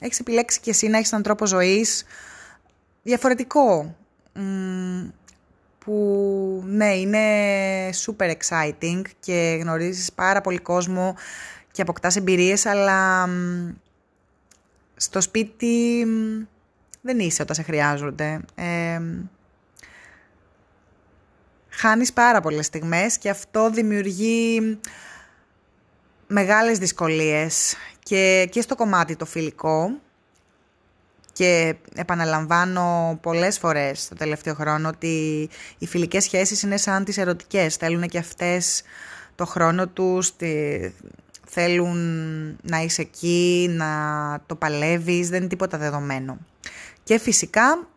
έχεις 0.00 0.20
επιλέξει 0.20 0.60
και 0.60 0.70
εσύ 0.70 0.88
να 0.88 0.96
έχεις 0.96 1.10
έναν 1.10 1.22
τρόπο 1.22 1.46
ζωής 1.46 2.04
διαφορετικό 3.02 3.96
που 5.78 6.64
ναι 6.66 6.94
είναι 6.94 7.20
super 8.06 8.32
exciting 8.32 9.02
και 9.20 9.58
γνωρίζεις 9.60 10.12
πάρα 10.12 10.40
πολύ 10.40 10.58
κόσμο 10.58 11.14
και 11.70 11.82
αποκτάς 11.82 12.16
εμπειρίες 12.16 12.66
αλλά 12.66 13.28
στο 15.02 15.20
σπίτι 15.20 16.06
δεν 17.00 17.18
είσαι 17.18 17.42
όταν 17.42 17.56
σε 17.56 17.62
χρειάζονται. 17.62 18.40
Ε, 18.54 19.00
χάνεις 21.68 22.12
πάρα 22.12 22.40
πολλές 22.40 22.66
στιγμές 22.66 23.18
και 23.18 23.30
αυτό 23.30 23.70
δημιουργεί 23.70 24.78
μεγάλες 26.26 26.78
δυσκολίες 26.78 27.74
και, 28.02 28.48
και 28.50 28.60
στο 28.60 28.74
κομμάτι 28.74 29.16
το 29.16 29.24
φιλικό 29.24 29.90
και 31.32 31.74
επαναλαμβάνω 31.94 33.18
πολλές 33.22 33.58
φορές 33.58 34.08
το 34.08 34.14
τελευταίο 34.14 34.54
χρόνο 34.54 34.88
ότι 34.88 35.48
οι 35.78 35.86
φιλικές 35.86 36.24
σχέσεις 36.24 36.62
είναι 36.62 36.76
σαν 36.76 37.04
τις 37.04 37.18
ερωτικές. 37.18 37.76
Θέλουν 37.76 38.08
και 38.08 38.18
αυτές 38.18 38.82
το 39.34 39.46
χρόνο 39.46 39.88
τους, 39.88 40.36
θέλουν 41.54 41.98
να 42.62 42.78
είσαι 42.78 43.02
εκεί, 43.02 43.68
να 43.70 43.88
το 44.46 44.54
παλεύεις, 44.54 45.28
δεν 45.28 45.38
είναι 45.38 45.48
τίποτα 45.48 45.78
δεδομένο. 45.78 46.38
Και 47.02 47.18
φυσικά, 47.18 47.88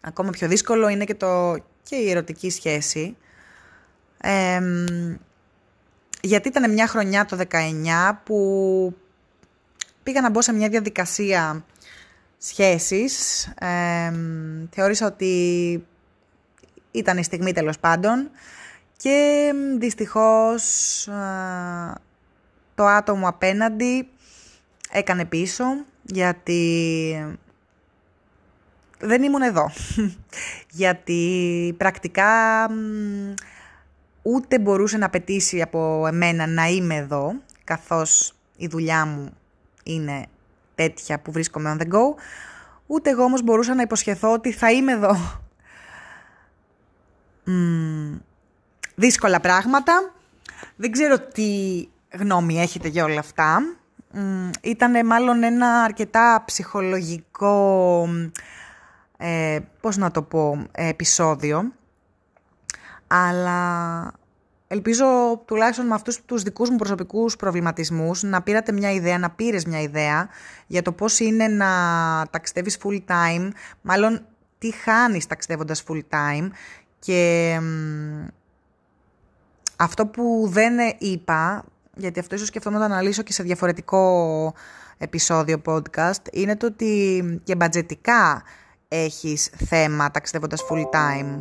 ακόμα 0.00 0.30
πιο 0.30 0.48
δύσκολο 0.48 0.88
είναι 0.88 1.04
και, 1.04 1.14
το, 1.14 1.56
και 1.82 1.96
η 1.96 2.10
ερωτική 2.10 2.50
σχέση. 2.50 3.16
γιατί 6.20 6.48
ήταν 6.48 6.72
μια 6.72 6.86
χρονιά 6.86 7.24
το 7.24 7.38
19 7.50 8.18
που 8.24 8.96
πήγα 10.02 10.20
να 10.20 10.30
μπω 10.30 10.42
σε 10.42 10.52
μια 10.52 10.68
διαδικασία 10.68 11.64
σχέσης. 12.38 13.44
Ε, 13.58 14.12
θεώρησα 14.70 15.06
ότι 15.06 15.84
ήταν 16.90 17.18
η 17.18 17.24
στιγμή 17.24 17.52
τέλος 17.52 17.78
πάντων 17.78 18.30
και 18.96 19.52
δυστυχώς 19.78 20.62
το 22.76 22.86
άτομο 22.86 23.28
απέναντι 23.28 24.08
έκανε 24.90 25.24
πίσω 25.24 25.64
γιατί 26.02 27.38
δεν 28.98 29.22
ήμουν 29.22 29.42
εδώ. 29.42 29.70
γιατί 30.80 31.74
πρακτικά 31.76 32.68
ούτε 34.22 34.58
μπορούσε 34.58 34.96
να 34.96 35.06
απαιτήσει 35.06 35.62
από 35.62 36.06
εμένα 36.06 36.46
να 36.46 36.66
είμαι 36.66 36.94
εδώ, 36.94 37.32
καθώς 37.64 38.34
η 38.56 38.66
δουλειά 38.66 39.06
μου 39.06 39.36
είναι 39.82 40.26
τέτοια 40.74 41.20
που 41.20 41.32
βρίσκομαι 41.32 41.76
on 41.78 41.82
the 41.82 41.86
go, 41.86 42.14
ούτε 42.86 43.10
εγώ 43.10 43.22
όμως 43.22 43.42
μπορούσα 43.42 43.74
να 43.74 43.82
υποσχεθώ 43.82 44.32
ότι 44.32 44.52
θα 44.52 44.72
είμαι 44.72 44.92
εδώ. 44.92 45.40
δύσκολα 48.94 49.40
πράγματα. 49.40 50.14
Δεν 50.76 50.90
ξέρω 50.90 51.18
τι 51.18 51.84
γνώμη 52.12 52.60
έχετε 52.60 52.88
για 52.88 53.04
όλα 53.04 53.18
αυτά. 53.18 53.58
Ήταν 54.62 55.06
μάλλον 55.06 55.42
ένα 55.42 55.82
αρκετά 55.82 56.42
ψυχολογικό, 56.46 58.08
ε, 59.16 59.58
πώς 59.80 59.96
να 59.96 60.10
το 60.10 60.22
πω, 60.22 60.66
επεισόδιο. 60.72 61.72
Αλλά 63.06 64.12
ελπίζω 64.68 65.06
τουλάχιστον 65.44 65.86
με 65.86 65.94
αυτούς 65.94 66.24
τους 66.24 66.42
δικούς 66.42 66.70
μου 66.70 66.76
προσωπικούς 66.76 67.36
προβληματισμούς 67.36 68.22
να 68.22 68.42
πήρατε 68.42 68.72
μια 68.72 68.92
ιδέα, 68.92 69.18
να 69.18 69.30
πήρες 69.30 69.64
μια 69.64 69.80
ιδέα 69.80 70.28
για 70.66 70.82
το 70.82 70.92
πώς 70.92 71.20
είναι 71.20 71.48
να 71.48 71.66
ταξιδεύεις 72.30 72.78
full 72.82 73.00
time, 73.08 73.48
μάλλον 73.82 74.26
τι 74.58 74.72
χάνεις 74.72 75.26
ταξιδεύοντας 75.26 75.84
full 75.88 76.00
time 76.10 76.48
και 76.98 77.60
αυτό 79.76 80.06
που 80.06 80.46
δεν 80.48 80.74
είπα, 80.98 81.64
γιατί 81.96 82.20
αυτό 82.20 82.34
ίσως 82.34 82.48
σκεφτόμουν 82.48 82.80
να 82.80 82.88
το 82.88 82.92
αναλύσω 82.92 83.22
και 83.22 83.32
σε 83.32 83.42
διαφορετικό 83.42 84.54
επεισόδιο 84.98 85.62
podcast, 85.64 86.22
είναι 86.32 86.56
το 86.56 86.66
ότι 86.66 87.22
και 87.44 87.56
μπατζετικά 87.56 88.42
έχεις 88.88 89.50
θέμα 89.66 90.10
ταξιδεύοντας 90.10 90.64
full 90.70 90.82
time. 90.82 91.40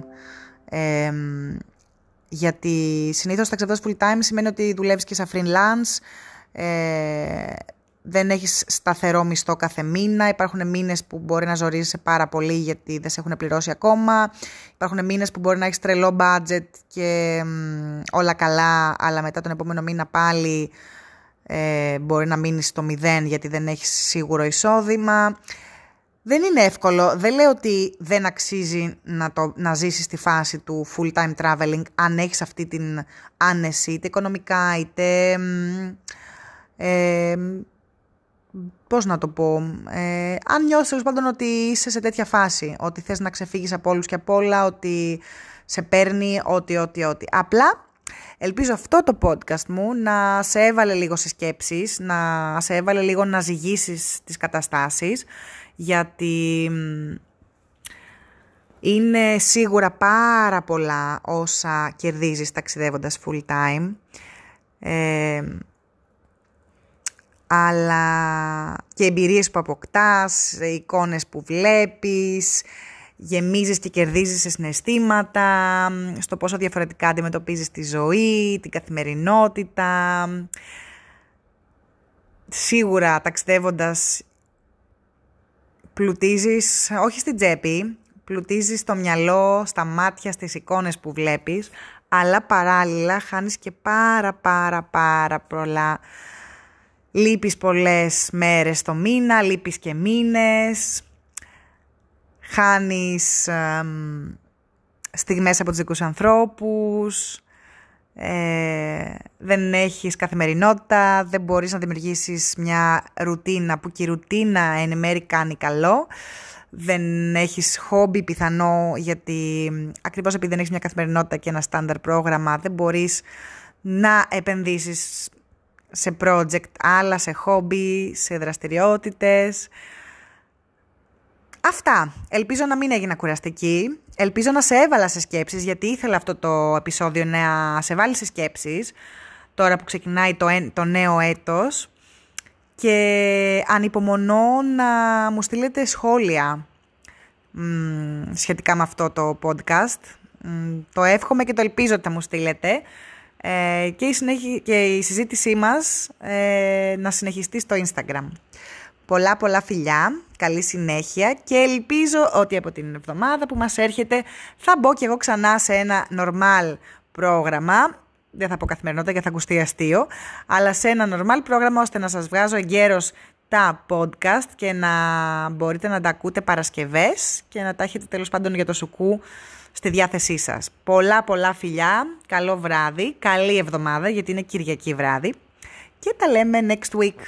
γιατί 2.29 3.09
συνήθως 3.13 3.49
ταξιδεύοντας 3.49 3.95
full 3.97 4.03
time 4.03 4.17
σημαίνει 4.19 4.47
ότι 4.47 4.73
δουλεύεις 4.73 5.03
και 5.03 5.15
σαν 5.15 5.27
freelance, 5.31 6.03
ε, 6.51 7.53
δεν 8.07 8.29
έχεις 8.29 8.63
σταθερό 8.67 9.23
μισθό 9.23 9.55
κάθε 9.55 9.83
μήνα, 9.83 10.27
υπάρχουν 10.27 10.67
μήνες 10.67 11.03
που 11.03 11.19
μπορεί 11.19 11.45
να 11.45 11.55
ζορίζεσαι 11.55 11.97
πάρα 11.97 12.27
πολύ 12.27 12.53
γιατί 12.53 12.97
δεν 12.97 13.09
σε 13.09 13.19
έχουν 13.19 13.37
πληρώσει 13.37 13.71
ακόμα, 13.71 14.31
υπάρχουν 14.73 15.05
μήνες 15.05 15.31
που 15.31 15.39
μπορεί 15.39 15.57
να 15.57 15.65
έχεις 15.65 15.79
τρελό 15.79 16.15
budget 16.19 16.67
και 16.87 17.41
όλα 18.11 18.33
καλά, 18.33 18.95
αλλά 18.97 19.21
μετά 19.21 19.41
τον 19.41 19.51
επόμενο 19.51 19.81
μήνα 19.81 20.05
πάλι 20.05 20.71
ε, 21.43 21.99
μπορεί 21.99 22.27
να 22.27 22.37
μείνεις 22.37 22.67
στο 22.67 22.81
μηδέν 22.81 23.25
γιατί 23.25 23.47
δεν 23.47 23.67
έχεις 23.67 23.89
σίγουρο 23.89 24.43
εισόδημα. 24.43 25.37
Δεν 26.27 26.43
είναι 26.43 26.61
εύκολο, 26.61 27.13
δεν 27.17 27.33
λέω 27.33 27.49
ότι 27.49 27.95
δεν 27.99 28.25
αξίζει 28.25 28.95
να, 29.03 29.31
το, 29.31 29.53
να 29.55 29.73
ζήσεις 29.73 30.07
τη 30.07 30.17
φάση 30.17 30.59
του 30.59 30.85
full 30.95 31.11
time 31.13 31.33
traveling 31.41 31.81
αν 31.95 32.17
έχεις 32.17 32.41
αυτή 32.41 32.65
την 32.65 33.05
άνεση 33.37 33.91
είτε 33.91 34.07
οικονομικά 34.07 34.77
είτε... 34.79 35.37
Ε, 36.77 37.35
πώς 38.87 39.05
να 39.05 39.17
το 39.17 39.27
πω, 39.27 39.55
ε, 39.89 40.35
αν 40.45 40.65
νιώσεις 40.65 40.89
τέλος 40.89 41.03
πάντων 41.03 41.25
ότι 41.25 41.45
είσαι 41.45 41.89
σε 41.89 41.99
τέτοια 41.99 42.25
φάση, 42.25 42.75
ότι 42.79 43.01
θες 43.01 43.19
να 43.19 43.29
ξεφύγεις 43.29 43.73
από 43.73 43.89
όλους 43.89 44.05
και 44.05 44.15
από 44.15 44.33
όλα, 44.33 44.65
ότι 44.65 45.21
σε 45.65 45.81
παίρνει 45.81 46.41
ό,τι, 46.43 46.77
ό,τι, 46.77 47.03
ό,τι. 47.03 47.25
Απλά 47.31 47.85
ελπίζω 48.37 48.73
αυτό 48.73 49.03
το 49.03 49.17
podcast 49.21 49.65
μου 49.67 49.93
να 49.93 50.43
σε 50.43 50.59
έβαλε 50.59 50.93
λίγο 50.93 51.15
σε 51.15 51.27
σκέψεις, 51.27 51.99
να 51.99 52.57
σε 52.61 52.75
έβαλε 52.75 53.01
λίγο 53.01 53.25
να 53.25 53.39
ζυγίσεις 53.39 54.19
τις 54.23 54.37
καταστάσεις, 54.37 55.25
γιατί 55.75 56.71
είναι 58.79 59.37
σίγουρα 59.37 59.91
πάρα 59.91 60.61
πολλά 60.61 61.19
όσα 61.23 61.93
κερδίζεις 61.95 62.51
ταξιδεύοντας 62.51 63.19
full 63.25 63.41
time. 63.47 63.93
Ε, 64.79 65.43
αλλά 67.47 68.75
και 68.93 69.05
εμπειρίες 69.05 69.51
που 69.51 69.59
αποκτάς, 69.59 70.51
εικόνες 70.51 71.27
που 71.27 71.43
βλέπεις, 71.45 72.63
γεμίζεις 73.15 73.79
και 73.79 73.89
κερδίζεις 73.89 74.41
σε 74.41 74.49
συναισθήματα, 74.49 75.89
στο 76.19 76.37
πόσο 76.37 76.57
διαφορετικά 76.57 77.07
αντιμετωπίζεις 77.07 77.71
τη 77.71 77.83
ζωή, 77.83 78.59
την 78.61 78.71
καθημερινότητα. 78.71 80.27
Σίγουρα 82.49 83.21
ταξιδεύοντας 83.21 84.21
πλουτίζεις, 85.93 86.91
όχι 87.03 87.19
στην 87.19 87.35
τσέπη, 87.35 87.97
πλουτίζεις 88.23 88.79
στο 88.79 88.95
μυαλό, 88.95 89.63
στα 89.65 89.85
μάτια, 89.85 90.31
στις 90.31 90.55
εικόνες 90.55 90.99
που 90.99 91.13
βλέπεις, 91.13 91.69
αλλά 92.07 92.41
παράλληλα 92.41 93.19
χάνεις 93.19 93.57
και 93.57 93.71
πάρα 93.71 94.33
πάρα 94.33 94.83
πάρα 94.83 95.39
πολλά 95.39 95.99
Λείπεις 97.17 97.57
πολλές 97.57 98.29
μέρες 98.31 98.81
το 98.81 98.93
μήνα, 98.93 99.41
λείπεις 99.41 99.77
και 99.77 99.93
μήνες, 99.93 101.03
χάνεις 102.39 103.47
ε, 103.47 103.85
στιγμές 105.11 105.59
από 105.59 105.69
τους 105.69 105.77
δικούς 105.77 106.01
ανθρώπους, 106.01 107.39
ε, 108.15 109.15
δεν 109.37 109.73
έχεις 109.73 110.15
καθημερινότητα, 110.15 111.23
δεν 111.23 111.41
μπορείς 111.41 111.71
να 111.71 111.79
δημιουργήσεις 111.79 112.53
μια 112.57 113.03
ρουτίνα 113.13 113.79
που 113.79 113.91
και 113.91 114.03
η 114.03 114.05
ρουτίνα 114.05 114.61
εν 114.61 114.97
μέρει 114.97 115.21
κάνει 115.21 115.55
καλό. 115.55 116.07
Δεν 116.69 117.35
έχεις 117.35 117.77
χόμπι 117.77 118.23
πιθανό 118.23 118.93
γιατί 118.97 119.71
ακριβώς 120.01 120.33
επειδή 120.33 120.49
δεν 120.49 120.57
έχεις 120.57 120.71
μια 120.71 120.79
καθημερινότητα 120.79 121.37
και 121.37 121.49
ένα 121.49 121.61
στάνταρ 121.61 121.99
πρόγραμμα 121.99 122.57
δεν 122.57 122.71
μπορείς 122.71 123.21
να 123.81 124.25
επενδύσεις 124.29 125.29
σε 125.95 126.17
project, 126.23 126.69
άλλα 126.79 127.17
σε 127.17 127.35
hobby, 127.45 128.11
σε 128.13 128.37
δραστηριότητες. 128.37 129.67
Αυτά. 131.61 132.13
Ελπίζω 132.29 132.65
να 132.65 132.77
μην 132.77 132.91
έγινα 132.91 133.15
κουραστική. 133.15 133.99
Ελπίζω 134.15 134.51
να 134.51 134.61
σε 134.61 134.75
έβαλα 134.75 135.07
σε 135.07 135.19
σκέψεις, 135.19 135.63
γιατί 135.63 135.87
ήθελα 135.87 136.15
αυτό 136.15 136.35
το 136.35 136.75
επεισόδιο 136.75 137.25
να 137.25 137.77
σε 137.81 137.95
βάλει 137.95 138.15
σε 138.15 138.25
σκέψεις, 138.25 138.91
τώρα 139.53 139.75
που 139.75 139.83
ξεκινάει 139.83 140.33
το, 140.33 140.47
το 140.73 140.83
νέο 140.83 141.19
έτος. 141.19 141.89
Και 142.75 143.63
ανυπομονώ 143.67 144.61
να 144.75 144.85
μου 145.31 145.41
στείλετε 145.41 145.85
σχόλια 145.85 146.67
σχετικά 148.33 148.75
με 148.75 148.83
αυτό 148.83 149.09
το 149.09 149.39
podcast. 149.43 150.01
το 150.93 151.03
εύχομαι 151.03 151.43
και 151.43 151.53
το 151.53 151.61
ελπίζω 151.61 151.93
ότι 151.93 152.03
θα 152.03 152.09
μου 152.09 152.21
στείλετε. 152.21 152.81
Ε, 153.47 153.89
και, 153.89 154.05
η 154.05 154.61
και 154.63 154.85
η 154.85 155.01
συζήτησή 155.01 155.55
μας 155.55 156.09
ε, 156.19 156.95
να 156.97 157.11
συνεχιστεί 157.11 157.59
στο 157.59 157.75
Instagram. 157.75 158.27
Πολλά 159.05 159.37
πολλά 159.37 159.61
φιλιά, 159.61 160.21
καλή 160.37 160.61
συνέχεια 160.61 161.37
και 161.43 161.55
ελπίζω 161.55 162.31
ότι 162.33 162.57
από 162.57 162.71
την 162.71 162.95
εβδομάδα 162.95 163.45
που 163.45 163.55
μας 163.55 163.77
έρχεται 163.77 164.23
θα 164.57 164.75
μπω 164.79 164.93
και 164.93 165.05
εγώ 165.05 165.17
ξανά 165.17 165.59
σε 165.59 165.73
ένα 165.73 166.07
normal 166.17 166.77
πρόγραμμα 167.11 168.03
δεν 168.31 168.49
θα 168.49 168.57
πω 168.57 168.65
καθημερινότητα 168.65 169.11
γιατί 169.11 169.27
θα 169.27 169.33
ακουστεί 169.33 169.59
αστείο, 169.59 170.07
αλλά 170.45 170.73
σε 170.73 170.89
ένα 170.89 171.07
normal 171.11 171.43
πρόγραμμα 171.43 171.81
ώστε 171.81 171.99
να 171.99 172.07
σας 172.07 172.27
βγάζω 172.27 172.55
εγκαίρως 172.55 173.11
τα 173.47 173.85
podcast 173.89 174.49
και 174.55 174.73
να 174.73 174.89
μπορείτε 175.49 175.87
να 175.87 176.01
τα 176.01 176.09
ακούτε 176.09 176.41
Παρασκευές 176.41 177.41
και 177.47 177.61
να 177.61 177.75
τα 177.75 177.83
έχετε 177.83 178.05
τέλος 178.09 178.29
πάντων 178.29 178.55
για 178.55 178.65
το 178.65 178.73
σουκού 178.73 179.21
στη 179.75 179.89
διάθεσή 179.89 180.37
σας. 180.37 180.69
Πολλά 180.83 181.23
πολλά 181.23 181.53
φιλιά, 181.53 182.07
καλό 182.27 182.57
βράδυ, 182.57 183.15
καλή 183.19 183.57
εβδομάδα 183.57 184.09
γιατί 184.09 184.31
είναι 184.31 184.41
Κυριακή 184.41 184.93
βράδυ 184.93 185.33
και 185.99 186.13
τα 186.17 186.27
λέμε 186.27 186.59
next 186.67 186.99
week. 186.99 187.19